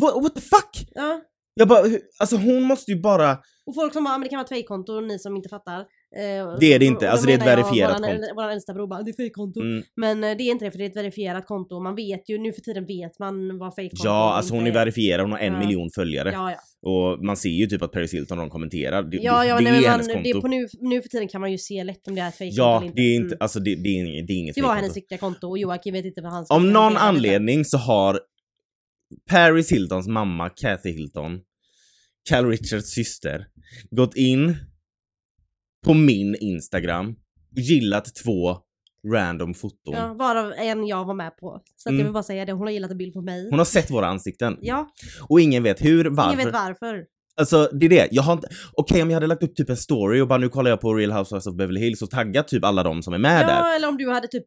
what, 0.00 0.22
what 0.22 0.34
the 0.34 0.40
fuck? 0.40 0.88
Ja. 0.94 1.20
Jag 1.58 1.68
bara, 1.68 1.80
alltså 2.18 2.36
hon 2.36 2.62
måste 2.62 2.90
ju 2.90 3.00
bara, 3.00 3.38
Och 3.66 3.74
folk 3.74 3.92
som 3.92 4.04
bara, 4.04 4.14
"Ah, 4.14 4.18
men 4.18 4.22
det 4.24 4.28
kan 4.28 4.36
vara 4.36 4.44
ett 4.44 4.48
fejkkonto 4.48 4.92
och 4.92 5.02
ni 5.04 5.18
som 5.18 5.36
inte 5.36 5.48
fattar. 5.48 5.78
Eh, 5.80 6.56
Det 6.60 6.74
är 6.74 6.78
det 6.78 6.84
inte. 6.86 7.10
Alltså, 7.10 7.26
det 7.26 7.32
är 7.32 7.38
ett 7.38 7.46
verifierat 7.46 8.00
våran, 8.00 8.10
konto. 8.18 8.34
Våran 8.34 8.50
äldsta 8.50 8.74
bror 8.74 8.86
bara, 8.86 9.02
det 9.02 9.10
är 9.10 9.16
fejkkonto. 9.16 9.60
mm, 9.60 9.82
Men 9.96 10.24
eh, 10.24 10.36
det 10.36 10.42
är 10.44 10.50
inte 10.50 10.64
det 10.64 10.70
för 10.70 10.78
det 10.78 10.84
är 10.84 10.88
ett 10.90 10.96
verifierat 10.96 11.46
konto. 11.46 11.80
Man 11.80 11.94
vet 11.96 12.28
ju, 12.30 12.38
nu 12.38 12.52
för 12.52 12.60
tiden 12.60 12.86
vet 12.86 13.18
man 13.18 13.58
vad 13.58 13.74
fejkkonto 13.74 14.04
ja 14.04 14.32
alltså 14.34 14.54
hon 14.54 14.66
är 14.66 14.72
verifierad, 14.72 15.20
hon 15.20 15.32
har 15.32 15.38
en 15.38 15.52
Ja. 15.52 15.58
miljon 15.58 15.90
följare. 15.94 16.30
Ja, 16.32 16.50
ja. 16.50 16.58
Och 16.90 17.24
man 17.24 17.36
ser 17.36 17.48
ju 17.48 17.66
typ 17.66 17.82
att 17.82 17.92
Paris 17.92 18.14
Hilton 18.14 18.38
de 18.38 18.50
kommenterar. 18.50 19.02
Det, 19.02 19.16
Ja, 19.16 19.40
det, 19.40 19.46
ja 19.48 19.56
det 19.58 19.62
nej, 19.64 19.72
är 19.76 19.80
men 19.80 19.90
hennes 19.90 20.06
man, 20.06 20.14
konto. 20.16 20.22
det 20.32 20.38
är 20.38 20.40
på 20.40 20.48
nu, 20.48 20.66
nu 20.80 21.02
för 21.02 21.08
tiden 21.08 21.28
kan 21.28 21.40
man 21.40 21.52
ju 21.52 21.58
se 21.58 21.84
lätt 21.84 22.08
om 22.08 22.14
det 22.14 22.20
är 22.20 22.28
ett 22.28 22.34
fejkkonto 22.36 22.62
ja, 22.62 22.76
eller 22.76 22.86
inte. 22.86 22.96
det 22.96 23.02
är 23.02 23.14
inte, 23.16 23.26
Mm. 23.34 23.38
alltså 23.40 23.60
det, 23.60 23.74
det, 23.74 23.88
är 23.88 24.04
inget, 24.04 24.26
det 24.26 24.32
är 24.32 24.36
inget 24.38 24.54
Det 24.54 24.62
var 24.62 24.74
hennes 24.74 24.94
riktiga 24.94 25.18
konto 25.18 25.48
och 25.48 25.58
Joakim 25.58 25.92
vet 25.92 26.04
inte 26.04 26.20
vad 26.22 26.32
hans 26.32 26.50
Av 26.50 26.64
någon 26.64 26.96
anledning 26.96 27.64
så 27.64 27.78
har 27.78 28.20
Paris 29.30 29.72
Hiltons 29.72 30.08
mamma, 30.08 30.48
Kathy 30.48 30.90
Hilton, 30.90 31.40
Cal 32.28 32.46
Richards 32.46 32.90
syster, 32.90 33.46
gått 33.90 34.16
in 34.16 34.56
på 35.86 35.94
min 35.94 36.34
Instagram 36.40 37.08
och 37.56 37.58
gillat 37.60 38.14
två 38.24 38.56
random 39.12 39.54
foton. 39.54 39.94
Ja, 39.94 40.14
varav 40.14 40.52
en 40.52 40.86
jag 40.86 41.04
var 41.04 41.14
med 41.14 41.36
på. 41.36 41.60
Så 41.76 41.88
att 41.88 41.90
Mm. 41.90 41.98
jag 41.98 42.04
vill 42.06 42.12
bara 42.12 42.22
säga 42.22 42.44
det, 42.44 42.52
hon 42.52 42.66
har 42.66 42.70
gillat 42.70 42.90
en 42.90 42.98
bild 42.98 43.12
på 43.14 43.22
mig. 43.22 43.46
Hon 43.50 43.58
har 43.58 43.66
sett 43.66 43.90
våra 43.90 44.06
ansikten. 44.06 44.56
Ja, 44.60 44.88
Och 45.28 45.40
ingen 45.40 45.62
vet 45.62 45.84
hur, 45.84 46.04
varför. 46.04 46.32
ingen 46.32 46.46
vet 46.46 46.54
varför. 46.54 47.04
Alltså 47.38 47.70
det 47.72 47.86
är 47.86 47.90
det, 47.90 48.08
jag 48.10 48.22
har 48.22 48.32
inte, 48.32 48.48
okej 48.72 49.02
om 49.02 49.10
jag 49.10 49.16
hade 49.16 49.26
lagt 49.26 49.42
upp 49.42 49.56
typ 49.56 49.70
en 49.70 49.76
story 49.76 50.20
och 50.20 50.28
bara 50.28 50.38
nu 50.38 50.48
kollar 50.48 50.70
jag 50.70 50.80
på 50.80 50.94
Real 50.94 51.12
Housewives 51.12 51.46
of 51.46 51.54
Beverly 51.56 51.80
Hills 51.80 52.02
och 52.02 52.10
taggat 52.10 52.48
typ 52.48 52.64
alla 52.64 52.82
de 52.82 53.02
som 53.02 53.14
är 53.14 53.18
med 53.18 53.46
där. 53.46 53.54
Ja, 53.58 53.74
eller 53.76 53.88
om 53.88 53.96
du 53.96 54.10
hade 54.10 54.28
typ 54.28 54.44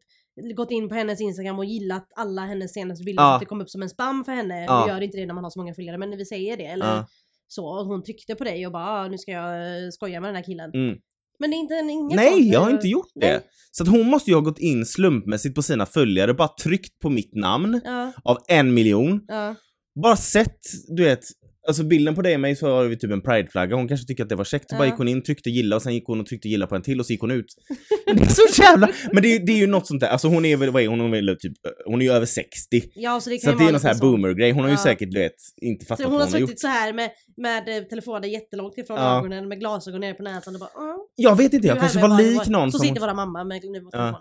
gått 0.56 0.70
in 0.70 0.88
på 0.88 0.94
hennes 0.94 1.20
Instagram 1.20 1.58
och 1.58 1.64
gillat 1.64 2.06
alla 2.16 2.42
hennes 2.42 2.72
senaste 2.72 3.04
bilder 3.04 3.22
Ja. 3.22 3.28
så 3.30 3.34
att 3.34 3.40
det 3.40 3.46
kom 3.46 3.60
upp 3.60 3.70
som 3.70 3.82
en 3.82 3.88
spam 3.88 4.24
för 4.24 4.32
henne. 4.32 4.64
Ja. 4.64 4.84
Nu 4.86 4.92
gör 4.92 4.98
det 5.00 5.04
inte 5.04 5.18
det 5.18 5.26
när 5.26 5.34
man 5.34 5.44
har 5.44 5.50
så 5.50 5.58
många 5.58 5.74
följare 5.74 5.98
men 5.98 6.10
vi 6.16 6.24
säger 6.24 6.56
det. 6.56 6.64
Eller 6.66 6.86
Ja. 6.86 7.06
Så. 7.52 7.66
Och 7.66 7.86
hon 7.86 8.02
tryckte 8.02 8.34
på 8.34 8.44
dig 8.44 8.66
och 8.66 8.72
bara 8.72 8.84
ah, 8.84 9.08
nu 9.08 9.18
ska 9.18 9.30
jag 9.32 9.84
eh, 9.84 9.90
skoja 9.90 10.20
med 10.20 10.28
den 10.28 10.36
här 10.36 10.42
killen. 10.42 10.70
Mm. 10.74 10.96
Men 11.38 11.50
det 11.50 11.56
är 11.56 11.58
inte 11.58 11.74
en 11.74 11.90
inget 11.90 12.16
Nej, 12.16 12.32
sånt. 12.32 12.46
jag 12.52 12.60
har 12.60 12.70
inte 12.70 12.88
gjort 12.88 13.10
det. 13.14 13.26
Nej. 13.32 13.40
Så 13.70 13.82
att 13.82 13.88
hon 13.88 14.06
måste 14.06 14.30
ju 14.30 14.34
ha 14.36 14.40
gått 14.40 14.58
in 14.58 14.86
slumpmässigt 14.86 15.54
på 15.54 15.62
sina 15.62 15.86
följare, 15.86 16.34
bara 16.34 16.48
tryckt 16.48 16.98
på 16.98 17.10
mitt 17.10 17.34
namn 17.34 17.80
Ja, 17.84 18.12
av 18.24 18.38
en 18.48 18.74
miljon. 18.74 19.24
ja. 19.28 19.54
Bara 20.02 20.16
sett, 20.16 20.58
du 20.88 21.04
vet, 21.04 21.24
alltså 21.70 21.84
bilden 21.84 22.14
på 22.14 22.22
dig 22.22 22.34
och 22.34 22.40
mig 22.40 22.56
så 22.56 22.66
har 22.70 22.84
vi 22.84 22.96
typ 22.98 23.10
en 23.12 23.22
prideflagga, 23.22 23.76
hon 23.76 23.88
kanske 23.88 24.06
tycker 24.06 24.22
att 24.22 24.28
det 24.28 24.36
var 24.36 24.44
käckt, 24.44 24.70
så 24.70 24.76
bara 24.76 24.84
Ja. 24.84 24.90
gick 24.90 24.98
hon 24.98 25.08
in, 25.08 25.22
tryckte 25.22 25.50
gilla 25.50 25.76
och 25.76 25.82
sen 25.82 25.94
gick 25.94 26.06
hon 26.06 26.20
och 26.20 26.26
tryckte 26.26 26.48
gilla 26.48 26.66
på 26.66 26.74
en 26.74 26.82
till 26.82 27.00
och 27.00 27.06
så 27.06 27.12
gick 27.12 27.20
hon 27.20 27.30
ut. 27.30 27.46
Det 28.06 28.22
är 28.22 28.26
så 28.26 28.62
jävla, 28.62 28.88
men 29.12 29.22
det, 29.22 29.34
är- 29.36 29.46
det 29.46 29.52
är 29.52 29.56
ju 29.56 29.66
något 29.66 29.86
sånt 29.86 30.00
där, 30.00 30.08
alltså 30.08 30.28
hon 30.28 30.44
är 30.44 30.56
väl, 30.56 30.70
vad 30.70 30.82
är 30.82 30.88
hon, 30.88 31.00
hon 31.00 31.14
är 31.14 31.16
väl 31.26 31.36
typ, 31.40 31.52
hon 31.86 32.00
är 32.00 32.04
ju 32.06 32.12
över 32.12 32.26
60. 32.26 32.82
ja, 32.94 33.20
så 33.20 33.30
det 33.30 33.38
kan 33.38 33.52
Så 33.52 33.58
ju 33.58 33.64
det 33.64 33.68
är 33.68 33.72
någon 33.72 33.80
sån 33.80 33.88
här 33.88 33.94
sånt. 33.94 34.02
boomer-grej, 34.02 34.50
hon 34.50 34.62
har 34.62 34.68
ju 34.70 34.74
Ja. 34.76 34.82
säkert, 34.82 35.10
du 35.10 35.18
vet, 35.18 35.32
inte 35.62 35.86
fattat 35.86 35.98
Så 35.98 36.10
vad 36.10 36.12
hon 36.12 36.20
har 36.20 36.26
hon 36.26 36.32
har 36.32 36.40
gjort. 36.40 36.48
suttit 36.50 36.60
så 36.60 36.66
här 36.66 36.92
med, 36.92 37.10
med 37.36 37.68
eh, 37.78 37.82
telefonen 37.84 38.30
jättelångt 38.30 38.78
ifrån 38.78 38.96
Ja. 38.96 39.18
ögonen 39.18 39.48
med 39.48 39.58
glasögon 39.60 40.00
ner 40.00 40.14
på 40.14 40.22
näsan 40.22 40.54
och 40.54 40.60
bara 40.60 40.70
"Ah, 40.70 40.98
Jag 41.22 41.36
vet 41.36 41.52
inte, 41.52 41.68
jag 41.68 41.78
kanske 41.80 42.00
var 42.00 42.18
lik 42.22 42.46
någon 42.48 42.72
Så 42.72 42.78
som... 42.78 42.86
sitter 42.86 43.00
våra 43.00 43.14
mamma 43.14 43.44
med 43.44 43.62
nu 43.64 43.80
var 43.80 43.90
Ja. 43.92 44.20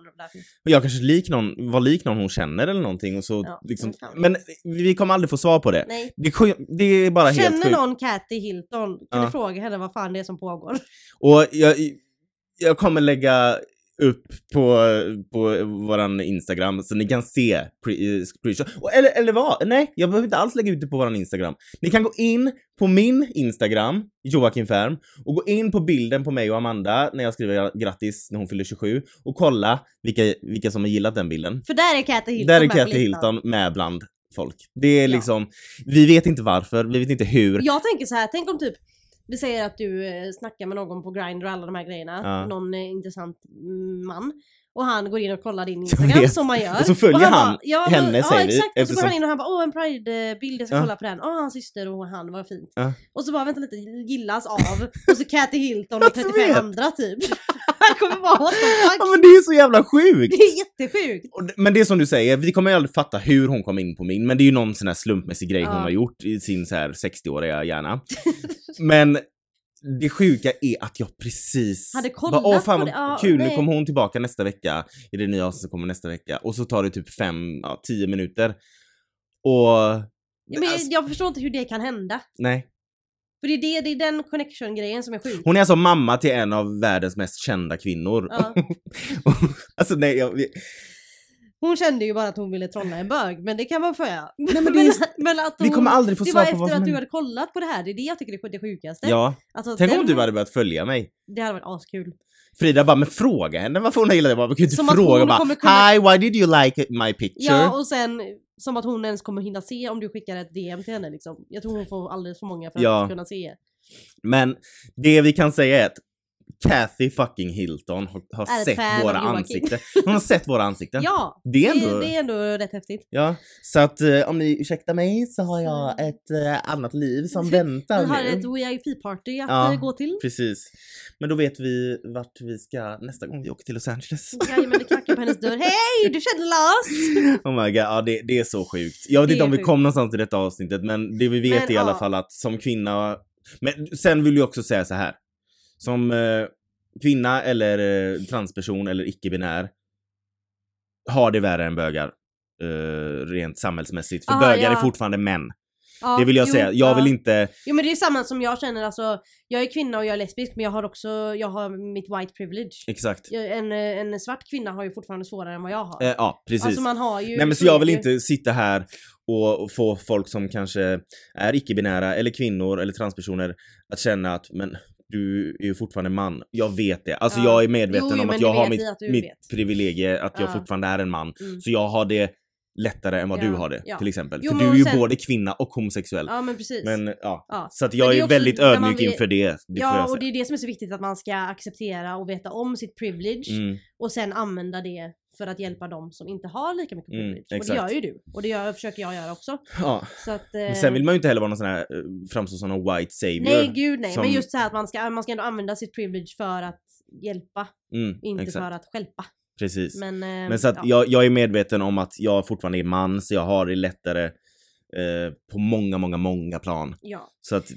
Jag 0.64 0.82
kanske 0.82 1.04
lik 1.04 1.30
någon, 1.30 1.72
var 1.72 1.80
lik 1.80 2.06
någon 2.06 2.18
hon 2.18 2.30
känner 2.30 2.68
eller 2.68 2.82
någonting 2.82 3.18
och 3.18 3.26
så 3.26 3.44
Ja, 3.46 3.62
liksom, 3.64 3.94
men 4.16 4.36
vi 4.64 4.96
kommer 4.96 5.14
aldrig 5.14 5.30
få 5.30 5.38
svar 5.38 5.60
på 5.60 5.72
det. 5.72 5.86
Nej. 5.88 6.14
Det, 6.18 6.32
det 6.78 6.84
är 6.84 7.12
bara 7.12 7.30
helt 7.30 7.64
Känner 7.64 7.72
någon 7.78 7.96
Kathy 7.96 8.40
Hilton 8.40 8.98
kan 8.98 9.20
Ja. 9.20 9.26
du 9.26 9.32
fråga 9.32 9.62
henne 9.62 9.78
vad 9.78 9.94
fan 9.94 10.14
det 10.14 10.20
är 10.20 10.24
som 10.24 10.40
pågår. 10.40 10.78
Och 11.20 11.46
jag, 11.52 11.76
jag 12.58 12.78
kommer 12.78 13.02
lägga 13.02 13.56
upp 14.02 14.24
på, 14.54 14.78
på 15.32 15.64
våran 15.88 16.22
Instagram 16.22 16.84
så 16.84 16.96
ni 16.96 17.08
kan 17.08 17.24
se 17.24 17.62
pre- 17.86 18.20
eh, 18.22 18.98
eller, 18.98 19.10
eller 19.22 19.32
vad? 19.34 19.68
Nej, 19.68 19.94
jag 19.96 20.10
behöver 20.10 20.26
inte 20.26 20.38
alls 20.38 20.56
lägga 20.56 20.72
ut 20.72 20.82
det 20.82 20.88
på 20.88 20.98
våran 20.98 21.16
Instagram. 21.16 21.54
Ni 21.82 21.90
kan 21.90 22.04
gå 22.04 22.12
in 22.18 22.52
på 22.80 22.88
min 22.88 23.32
Instagram, 23.36 24.04
Joakim 24.24 24.68
Färm, 24.68 24.98
och 25.26 25.36
gå 25.36 25.44
in 25.48 25.72
på 25.72 25.80
bilden 25.80 26.24
på 26.24 26.32
mig 26.32 26.52
och 26.52 26.58
Amanda 26.58 27.10
när 27.14 27.24
jag 27.24 27.34
skriver 27.34 27.80
grattis 27.80 28.28
när 28.32 28.38
hon 28.38 28.48
fyller 28.48 28.64
27 28.64 29.02
och 29.24 29.36
kolla 29.36 29.80
vilka, 30.04 30.34
vilka 30.42 30.72
som 30.72 30.82
har 30.84 30.90
gillat 30.90 31.16
den 31.16 31.30
bilden. 31.30 31.62
För 31.68 31.74
där 31.74 31.98
är 31.98 32.02
Kathy 32.02 32.32
Hilton 32.32 32.48
Där 32.48 32.62
är 32.62 32.86
listan. 32.86 32.92
Hilton 33.02 33.42
med 33.44 33.74
bland 33.74 34.04
folk. 34.36 34.56
Det 34.82 34.88
är 34.88 35.02
Ja. 35.02 35.16
liksom, 35.16 35.48
vi 35.86 36.06
vet 36.06 36.26
inte 36.26 36.42
varför, 36.42 36.86
vi 36.86 37.00
vet 37.00 37.10
inte 37.10 37.26
hur. 37.26 37.62
Jag 37.64 37.82
tänker 37.84 38.06
så 38.06 38.16
här, 38.16 38.28
tänk 38.32 38.50
om 38.50 38.60
typ 38.60 38.74
vi 39.30 39.38
säger 39.38 39.66
att 39.66 39.78
du 39.78 40.06
eh, 40.08 40.32
snackar 40.40 40.66
med 40.66 40.76
någon 40.76 41.04
på 41.04 41.12
Grindr 41.12 41.46
och 41.46 41.52
alla 41.52 41.66
de 41.66 41.76
här 41.76 41.84
grejerna, 41.84 42.22
Ja. 42.24 42.46
någon 42.46 42.74
eh, 42.74 42.80
intressant 42.90 43.38
man. 44.08 44.32
Och 44.74 44.86
han 44.86 45.10
går 45.12 45.20
in 45.20 45.32
och 45.32 45.44
kollar 45.44 45.66
din 45.66 45.82
Instagram 45.84 46.28
som 46.28 46.48
man 46.48 46.60
gör. 46.60 46.80
Och 46.80 46.86
så 46.86 46.96
följer 46.96 47.28
han 47.30 47.58
ja, 47.62 47.88
henne, 47.90 48.18
ja, 48.18 48.24
säger 48.24 48.48
vi, 48.48 48.58
exakt. 48.58 48.68
Och 48.68 48.74
så 48.74 48.80
går 48.80 48.82
eftersom- 48.84 49.08
han 49.08 49.14
in 49.16 49.24
och 49.24 49.30
han 49.30 49.38
bara 49.38 49.48
åh 49.48 49.64
en 49.64 49.72
pride-bild, 49.72 50.62
jag 50.62 50.68
ska 50.68 50.78
Ja. 50.78 50.82
kolla 50.82 50.96
på 50.96 51.04
den. 51.04 51.20
Åh 51.22 51.34
hans 51.42 51.54
syster 51.54 51.88
och 51.88 52.08
han, 52.08 52.32
vad 52.32 52.48
fint. 52.48 52.72
Ja. 52.76 52.94
Och 53.14 53.26
så 53.26 53.32
bara 53.32 53.46
vänta 53.46 53.60
lite, 53.62 53.76
gillas 54.12 54.46
av. 54.46 54.88
och 55.12 55.18
så 55.18 55.26
Kathy 55.26 55.58
Hilton 55.58 55.98
och 55.98 56.04
Jag 56.08 56.14
35 56.14 56.48
vet. 56.48 56.58
andra 56.58 56.92
typ. 56.92 57.20
Han 57.90 57.96
kommer 58.00 58.22
bara 58.22 58.40
what 58.40 58.54
the 58.54 58.66
Ja 58.84 58.90
fuck. 59.00 59.10
men 59.12 59.22
det 59.22 59.28
är 59.28 59.42
så 59.42 59.54
jävla 59.54 59.84
sjukt! 59.84 60.36
Det 60.38 60.44
är 60.44 60.58
jättesjukt. 60.58 61.26
Men 61.58 61.74
det 61.74 61.80
är 61.80 61.86
som 61.86 61.98
du 61.98 62.06
säger, 62.06 62.38
vi 62.38 62.52
kommer 62.52 62.72
ju 62.72 62.76
aldrig 62.76 62.94
fatta 62.94 63.18
hur 63.18 63.48
hon 63.48 63.64
kom 63.64 63.80
in 63.80 63.96
på 63.96 64.04
min, 64.04 64.28
men 64.28 64.38
det 64.38 64.44
är 64.44 64.46
ju 64.46 64.52
någon 64.52 64.76
sån 64.76 64.88
här 64.88 64.96
slumpmässig 64.96 65.50
grej 65.50 65.62
Ja. 65.62 65.72
hon 65.74 65.82
har 65.82 65.90
gjort 65.90 66.24
i 66.24 66.40
sin 66.40 66.66
så 66.66 66.76
här 66.76 66.90
60-åriga 66.90 67.64
hjärna. 67.64 68.02
men 68.80 69.18
det 70.00 70.10
sjuka 70.10 70.52
är 70.62 70.84
att 70.84 71.00
jag 71.00 71.18
precis... 71.24 71.94
Hade 71.94 72.10
kollat 72.10 72.44
bara, 72.44 72.56
Åh 72.56 72.62
fan 72.62 72.80
på 72.80 72.86
det, 72.86 72.92
ja, 72.92 73.18
kul, 73.22 73.38
nu 73.38 73.44
nej. 73.44 73.56
kommer 73.56 73.74
hon 73.74 73.86
tillbaka 73.86 74.20
nästa 74.20 74.44
vecka 74.44 74.86
i 75.12 75.18
det 75.18 75.28
nya 75.28 75.46
avsnittet 75.46 75.62
som 75.62 75.70
kommer 75.70 75.88
nästa 75.88 76.08
vecka. 76.08 76.38
Och 76.38 76.56
så 76.56 76.66
tar 76.66 76.84
det 76.84 76.90
typ 76.90 77.10
fem, 77.14 77.60
ja, 77.62 77.82
tio 77.88 78.08
minuter. 78.08 78.50
Och... 79.44 79.68
Ja, 80.52 80.60
men 80.60 80.64
alltså, 80.70 80.88
jag 80.92 81.08
förstår 81.08 81.28
inte 81.28 81.42
hur 81.42 81.50
det 81.50 81.64
kan 81.64 81.82
hända. 81.82 82.22
nej. 82.38 82.68
För 83.42 83.48
det 83.48 83.54
är, 83.54 83.62
det, 83.62 83.82
det 83.82 83.92
är 84.06 84.12
den 84.12 84.24
connection-grejen 84.24 85.04
som 85.04 85.14
är 85.14 85.20
sjuk. 85.20 85.42
Hon 85.46 85.56
är 85.56 85.60
alltså 85.60 85.76
mamma 85.76 86.18
till 86.18 86.32
en 86.32 86.54
av 86.54 86.80
världens 86.82 87.18
mest 87.18 87.40
kända 87.46 87.78
kvinnor. 87.78 88.28
Ja. 88.30 88.54
alltså 89.78 89.96
nej, 89.96 90.18
jag, 90.18 90.42
Hon 91.62 91.78
kände 91.78 92.06
ju 92.06 92.14
bara 92.14 92.28
att 92.28 92.38
hon 92.38 92.52
ville 92.52 92.68
trolla 92.68 92.96
en 92.98 93.08
bög, 93.08 93.44
men 93.44 93.58
det 93.58 93.66
kan 93.66 93.82
man 93.82 93.96
få. 93.96 94.04
Nej, 94.04 94.28
men 94.38 94.74
det 94.74 94.80
är- 94.80 95.24
men 95.24 95.40
att 95.40 95.56
vi 95.60 95.70
kommer 95.70 95.92
aldrig 95.92 96.18
få 96.18 96.24
det 96.24 96.32
svar 96.32 96.44
var 96.46 96.52
på 96.52 96.58
vad 96.58 96.68
efter 96.68 96.76
som 96.76 96.84
att 96.84 96.88
du 96.90 96.94
hade 96.96 97.06
kollat 97.06 97.54
på 97.54 97.60
det 97.60 97.66
här, 97.66 97.84
det 97.84 97.90
är 97.92 97.94
det 97.94 98.02
jag 98.02 98.20
tycker 98.20 98.34
är 98.34 98.50
det 98.52 98.60
sjukaste. 98.60 99.08
Ja, 99.08 99.36
Alltså, 99.54 99.76
tänk 99.78 99.92
den- 99.92 100.00
om 100.00 100.06
du 100.06 100.16
hade 100.16 100.32
börjat 100.32 100.50
följa 100.54 100.86
mig. 100.86 101.12
Det 101.36 101.42
hade 101.42 101.54
varit 101.54 101.64
askul. 101.82 102.14
Frida 102.60 102.84
bara, 102.84 102.96
men 102.96 103.08
fråga 103.08 103.60
henne 103.60 103.80
varför 103.80 104.02
hon 104.02 104.10
gillar 104.16 104.30
det. 104.30 104.32
Jag 104.32 104.38
bara, 104.38 104.48
vi 104.48 104.56
kan 104.56 104.66
ju 104.66 104.72
inte 104.72 104.94
fråga 104.96 105.26
bara, 105.26 105.38
kommer 105.38 105.92
Hi, 105.94 106.00
why 106.00 106.30
did 106.30 106.36
you 106.42 106.64
like 106.64 106.86
my 106.90 107.14
picture? 107.14 107.56
Ja, 107.56 107.78
och 107.80 107.88
sen 107.88 108.22
som 108.60 108.78
att 108.78 108.86
hon 108.86 109.06
ens 109.06 109.22
kommer 109.22 109.42
hinna 109.42 109.62
se 109.62 109.90
om 109.90 110.00
du 110.00 110.10
skickar 110.10 110.36
ett 110.36 110.54
DM 110.54 110.84
till 110.84 110.94
henne 110.94 111.10
liksom. 111.10 111.46
Jag 111.50 111.62
tror 111.64 111.78
hon 111.78 111.86
får 111.86 112.12
alldeles 112.12 112.40
för 112.40 112.46
många 112.48 112.72
för 112.72 112.80
Ja. 112.80 113.04
att 113.04 113.10
kunna 113.10 113.26
se. 113.26 113.56
Men 114.24 114.56
det 114.96 115.22
vi 115.22 115.34
kan 115.34 115.52
säga 115.52 115.82
är 115.82 115.86
att 115.86 115.98
Kathy 116.68 117.10
fucking 117.10 117.50
Hilton 117.50 118.08
har, 118.08 118.22
har 118.38 118.64
sett 118.66 119.04
våra 119.04 119.18
ansikten. 119.18 119.80
Hon 120.06 120.14
har 120.14 120.20
sett 120.20 120.48
våra 120.48 120.64
ansikten. 120.64 121.02
Ja! 121.10 121.42
Det 121.54 121.68
är 121.68 121.72
ändå... 121.72 122.00
Det, 122.00 122.16
är 122.16 122.20
ändå 122.20 122.34
rätt 122.34 122.72
häftigt. 122.74 123.08
Ja, 123.10 123.36
så 123.62 123.80
att 123.80 124.02
eh, 124.02 124.30
om 124.30 124.40
ni 124.40 124.62
ursäktar 124.62 124.94
mig 124.94 125.26
så 125.28 125.44
har 125.44 125.62
jag 125.62 126.08
ett 126.08 126.30
eh, 126.46 126.72
annat 126.72 126.94
liv 126.94 127.28
som 127.28 127.50
väntar 127.50 128.00
Vi 128.00 128.06
har 128.10 128.24
nu. 128.24 128.30
ett 128.30 128.46
VIP-party 128.46 129.42
att 129.44 129.50
Ja. 129.50 129.74
eh, 129.74 129.80
gå 129.80 129.92
till. 129.92 130.18
Precis. 130.22 130.72
Men 131.20 131.30
då 131.30 131.36
vet 131.36 131.60
vi 131.60 131.98
vart 132.14 132.42
vi 132.42 132.58
ska 132.58 132.98
nästa 133.02 133.28
gång 133.28 133.44
vi 133.44 133.50
åker 133.50 133.64
till 133.64 133.74
Los 133.74 133.88
Angeles. 133.88 134.32
Jajamän, 134.50 134.80
det 134.80 134.86
knackar 134.86 135.16
på 135.16 135.22
hennes 135.22 135.40
dörr. 135.40 135.58
Hej! 135.58 136.12
Du 136.14 136.20
känner 136.22 136.48
oss! 136.48 137.42
Oh 137.44 137.52
my 137.64 137.72
god, 137.72 137.76
ja 137.76 138.02
det, 138.02 138.22
det 138.28 138.40
är 138.40 138.44
så 138.44 138.66
sjukt. 138.66 139.06
Jag 139.10 139.22
vet 139.22 139.28
Det 139.28 139.34
inte 139.34 139.44
är 139.44 139.46
om 139.46 139.52
vi 139.52 139.58
sjukt. 139.58 139.66
kom 139.66 139.84
någonstans 139.84 140.14
i 140.14 140.18
detta 140.18 140.38
avsnittet 140.38 140.84
men 140.84 141.18
det 141.18 141.28
vi 141.30 141.40
vet 141.40 141.60
Men, 141.60 141.64
är 141.70 141.72
i 141.72 141.78
alla 141.78 141.92
ja. 141.92 141.98
fall 142.00 142.14
att 142.14 142.32
som 142.32 142.58
kvinna, 142.58 143.18
men 143.62 143.98
sen 143.98 144.24
vill 144.24 144.38
jag 144.38 144.48
också 144.48 144.64
säga 144.64 144.86
så 144.86 144.94
här. 144.94 145.16
Som 145.84 146.12
eh, 146.12 146.46
kvinna 147.02 147.42
eller 147.44 147.80
eh, 148.14 148.20
transperson 148.22 148.88
eller 148.88 149.08
icke-binär 149.08 149.70
har 151.12 151.32
det 151.32 151.40
värre 151.40 151.66
än 151.66 151.76
bögar. 151.76 152.12
eh, 152.64 153.26
rent 153.26 153.60
samhällsmässigt. 153.60 154.26
För 154.26 154.34
Ah, 154.34 154.40
bögar 154.40 154.70
är 154.70 154.74
ja. 154.74 154.82
fortfarande 154.82 155.18
män. 155.18 155.42
Ja, 156.02 156.18
det 156.20 156.26
vill 156.26 156.36
jag 156.36 156.48
jo, 156.48 156.54
säga. 156.54 156.72
Jag 156.72 156.90
ja. 156.90 156.94
vill 156.94 157.08
inte... 157.08 157.48
Jo 157.66 157.76
men 157.76 157.86
det 157.86 157.92
är 157.92 157.96
samma 157.96 158.24
som 158.24 158.42
jag 158.42 158.60
känner 158.60 158.84
alltså. 158.84 159.20
Jag 159.48 159.62
är 159.62 159.72
kvinna 159.74 159.98
och 159.98 160.06
jag 160.06 160.14
är 160.14 160.18
lesbisk 160.18 160.52
men 160.56 160.64
jag 160.64 160.72
har 160.72 160.84
också, 160.84 161.10
jag 161.36 161.48
har 161.50 161.94
mitt 161.94 162.06
white 162.20 162.34
privilege. 162.34 162.84
Exakt. 162.88 163.28
Jag, 163.32 163.58
en, 163.58 163.72
eh, 163.72 163.78
en 163.78 164.20
svart 164.20 164.50
kvinna 164.50 164.72
har 164.72 164.84
ju 164.84 164.94
fortfarande 164.94 165.26
svårare 165.26 165.56
än 165.56 165.62
vad 165.62 165.72
jag 165.72 165.86
har. 165.86 166.04
Eh, 166.04 166.16
ja, 166.18 166.44
precis. 166.48 166.66
Alltså 166.66 166.82
man 166.82 166.98
har 166.98 167.22
ju... 167.22 167.38
Nej 167.38 167.46
men 167.46 167.56
så 167.56 167.66
jag 167.66 167.80
vill 167.80 167.90
är 167.90 167.94
ju. 167.94 167.98
inte 167.98 168.20
sitta 168.20 168.52
här 168.52 168.86
och, 169.28 169.64
och 169.64 169.72
få 169.72 169.96
folk 169.96 170.28
som 170.28 170.50
kanske 170.50 171.00
är 171.36 171.56
icke-binära 171.56 172.16
eller 172.16 172.32
kvinnor 172.32 172.80
eller 172.80 172.94
transpersoner 172.94 173.56
att 173.94 174.00
känna 174.00 174.36
att 174.36 174.46
men 174.52 174.78
du 175.10 175.56
är 175.60 175.66
ju 175.66 175.76
fortfarande 175.76 176.10
man. 176.10 176.44
Jag 176.52 176.76
vet 176.76 177.06
det. 177.06 177.14
Alltså 177.16 177.40
Ja. 177.40 177.46
jag 177.46 177.64
är 177.64 177.68
medveten 177.68 178.08
Jo, 178.12 178.16
jo, 178.18 178.24
om 178.24 178.30
att 178.30 178.42
jag 178.42 178.54
har 178.54 178.70
mitt, 178.70 178.88
att 178.90 179.02
mitt 179.12 179.26
privilegie 179.52 180.22
att 180.22 180.40
jag 180.40 180.50
Ja. 180.50 180.54
fortfarande 180.54 180.88
är 180.88 181.00
en 181.00 181.10
man. 181.10 181.34
Mm. 181.42 181.62
Så 181.62 181.70
jag 181.72 181.88
har 181.88 182.06
det 182.06 182.32
lättare 182.80 183.20
än 183.22 183.30
vad 183.30 183.40
Ja, 183.40 183.44
du 183.44 183.52
har 183.54 183.70
det 183.70 183.98
till 183.98 184.08
exempel. 184.08 184.40
Jo, 184.44 184.52
För 184.52 184.60
du 184.60 184.72
är 184.72 184.76
ju 184.76 184.84
sen- 184.84 185.00
både 185.00 185.16
kvinna 185.16 185.54
och 185.54 185.68
homosexuell. 185.68 186.26
Ja 186.30 186.42
men 186.42 186.56
precis. 186.58 186.86
Men 186.86 187.14
ja, 187.22 187.46
så 187.72 187.86
att 187.86 187.94
jag 187.94 188.18
är, 188.18 188.24
är 188.24 188.28
väldigt 188.28 188.60
ödmjuk 188.60 188.94
vet- 188.94 189.12
inför 189.12 189.28
det. 189.28 189.46
det 189.52 189.58
ja 189.68 189.98
jag 189.98 190.10
och 190.10 190.20
det 190.20 190.26
är 190.26 190.34
det 190.34 190.46
som 190.46 190.54
är 190.54 190.58
så 190.58 190.68
viktigt 190.68 190.94
att 190.94 191.02
man 191.02 191.16
ska 191.16 191.36
acceptera 191.36 192.16
och 192.18 192.30
veta 192.30 192.52
om 192.52 192.78
sitt 192.78 192.96
privilege 192.96 193.52
Mm, 193.52 193.78
och 194.00 194.12
sen 194.12 194.34
använda 194.34 194.82
det 194.82 195.14
för 195.40 195.48
att 195.48 195.60
hjälpa 195.60 195.88
dem 195.88 196.12
som 196.12 196.28
inte 196.28 196.48
har 196.48 196.74
lika 196.74 196.96
mycket 196.96 197.14
Mm, 197.14 197.24
privilege. 197.34 197.60
och 197.60 197.66
det 197.66 197.76
gör 197.76 197.90
ju 197.90 198.02
du. 198.02 198.22
Och 198.34 198.42
det 198.42 198.48
gör, 198.48 198.74
försöker 198.74 199.02
jag 199.02 199.16
göra 199.16 199.32
också. 199.32 199.58
ja. 199.82 200.08
Så 200.26 200.32
att, 200.32 200.46
Men 200.54 200.68
eh, 200.68 200.74
Sen 200.74 200.94
vill 200.94 201.04
man 201.04 201.14
ju 201.14 201.16
inte 201.16 201.28
heller 201.28 201.42
vara 201.42 201.50
någon 201.50 201.58
sån 201.58 201.68
här, 201.68 201.80
eh, 201.80 202.04
framstå 202.32 202.58
som 202.58 202.70
någon 202.70 202.96
white 202.98 203.12
savior. 203.14 203.44
Nej 203.44 203.72
gud 203.76 204.00
nej, 204.00 204.12
som- 204.14 204.24
men 204.24 204.32
just 204.34 204.52
så 204.52 204.58
här 204.58 204.68
att 204.68 204.74
man 204.74 204.88
ska, 204.88 205.10
man 205.10 205.24
ska 205.24 205.32
ändå 205.32 205.44
använda 205.44 205.76
sitt 205.76 205.94
privilege 205.96 206.34
för 206.38 206.62
att 206.64 206.82
hjälpa, 207.22 207.68
Mm, 207.94 208.20
inte 208.22 208.44
exakt. 208.44 208.64
för 208.66 208.72
att 208.72 208.86
stjälpa. 208.94 209.26
Precis. 209.60 210.00
Men, 210.00 210.24
eh, 210.24 210.30
Men 210.50 210.60
så 210.60 210.68
att 210.68 210.76
ja. 210.76 210.82
jag, 210.86 211.08
jag 211.08 211.26
är 211.26 211.30
medveten 211.30 211.82
om 211.82 211.98
att 211.98 212.14
jag 212.20 212.48
fortfarande 212.48 212.78
är 212.80 212.84
man, 212.84 213.22
så 213.22 213.34
jag 213.34 213.46
har 213.46 213.66
det 213.66 213.76
lättare 213.76 214.24
eh, 214.98 215.34
på 215.52 215.60
många, 215.60 215.98
många, 215.98 216.18
många 216.18 216.60
plan. 216.60 216.96
Ja. 217.02 217.32
Så 217.42 217.56
att 217.56 217.72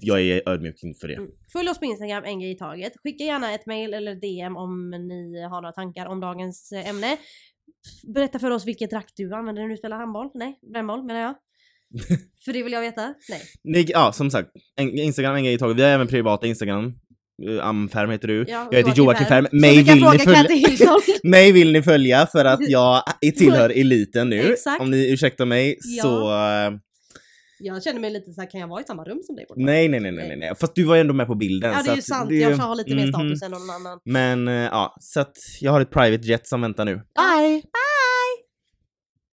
jag 0.00 0.20
är 0.20 0.48
ödmjuk 0.48 0.82
inför 0.82 1.08
det. 1.08 1.14
Mm. 1.14 1.30
Följ 1.52 1.70
oss 1.70 1.78
på 1.78 1.84
Instagram, 1.84 2.24
en 2.24 2.40
grej 2.40 2.50
i 2.50 2.58
taget. 2.58 2.92
Skicka 3.02 3.24
gärna 3.24 3.54
ett 3.54 3.66
mail 3.66 3.94
eller 3.94 4.14
DM 4.14 4.56
om 4.56 4.90
ni 4.90 5.42
har 5.42 5.62
några 5.62 5.72
tankar 5.72 6.06
om 6.06 6.20
dagens 6.20 6.72
eh, 6.72 6.88
ämne. 6.88 7.16
Berätta 8.14 8.38
för 8.38 8.50
oss 8.50 8.66
vilket 8.66 8.92
rack 8.92 9.12
du 9.16 9.34
använder 9.34 9.62
när 9.62 9.68
du 9.68 9.76
spelar 9.76 9.96
handboll. 9.96 10.30
Nej, 10.34 10.58
brännboll 10.72 11.04
menar 11.04 11.20
jag. 11.20 11.34
för 12.44 12.52
det 12.52 12.62
vill 12.62 12.72
jag 12.72 12.80
veta. 12.80 13.14
Nej. 13.28 13.42
Ni, 13.64 13.86
ja, 13.88 14.12
som 14.12 14.30
sagt, 14.30 14.50
en, 14.76 14.98
Instagram 14.98 15.36
en 15.36 15.44
grej 15.44 15.54
i 15.54 15.58
taget. 15.58 15.76
Vi 15.76 15.82
har 15.82 15.90
även 15.90 16.06
privata 16.06 16.46
Instagram. 16.46 16.94
Uh, 17.46 17.66
Amfärm 17.66 18.10
heter 18.10 18.28
du. 18.28 18.44
Ja, 18.48 18.68
jag 18.70 18.78
heter 18.78 18.94
Joakim 18.96 19.26
Färm. 19.26 19.46
Mig 19.52 19.82
vill, 19.82 19.94
ni 19.94 20.18
följa, 20.18 20.46
mig 21.22 21.52
vill 21.52 21.72
ni 21.72 21.82
följa 21.82 22.26
för 22.26 22.44
att 22.44 22.68
jag 22.68 23.02
tillhör 23.36 23.70
eliten 23.70 24.30
nu. 24.30 24.52
Exakt. 24.52 24.80
Om 24.80 24.90
ni 24.90 25.12
ursäktar 25.12 25.46
mig 25.46 25.78
Ja. 25.82 26.02
så... 26.02 26.30
Jag 27.60 27.82
känner 27.82 28.00
mig 28.00 28.10
lite 28.10 28.32
så 28.32 28.40
här, 28.40 28.50
kan 28.50 28.60
jag 28.60 28.68
vara 28.68 28.80
i 28.80 28.84
samma 28.84 29.04
rum 29.04 29.20
som 29.22 29.36
dig? 29.36 29.46
nej, 29.56 29.88
nej, 29.88 30.00
nej, 30.00 30.12
nej, 30.12 30.28
nej, 30.28 30.36
nej. 30.36 30.52
Fast 30.60 30.74
du 30.74 30.84
var 30.84 30.94
ju 30.94 31.00
ändå 31.00 31.14
med 31.14 31.26
på 31.26 31.34
bilden. 31.34 31.72
Ja 31.72 31.82
det 31.84 31.90
är 31.90 31.96
ju 31.96 32.02
sant, 32.02 32.28
det- 32.28 32.36
jag 32.36 32.56
har 32.56 32.74
lite 32.74 32.94
mer 32.94 33.02
mhm. 33.02 33.12
status 33.12 33.42
än 33.42 33.50
någon 33.50 33.70
annan. 33.70 34.00
Men 34.04 34.48
eh, 34.48 34.54
ja, 34.54 34.96
så 35.00 35.20
att 35.20 35.36
jag 35.60 35.72
har 35.72 35.80
ett 35.80 35.90
private 35.90 36.26
jet 36.26 36.46
som 36.46 36.60
väntar 36.60 36.84
nu. 36.84 36.94
Bye! 36.94 37.50
Bye! 37.50 37.97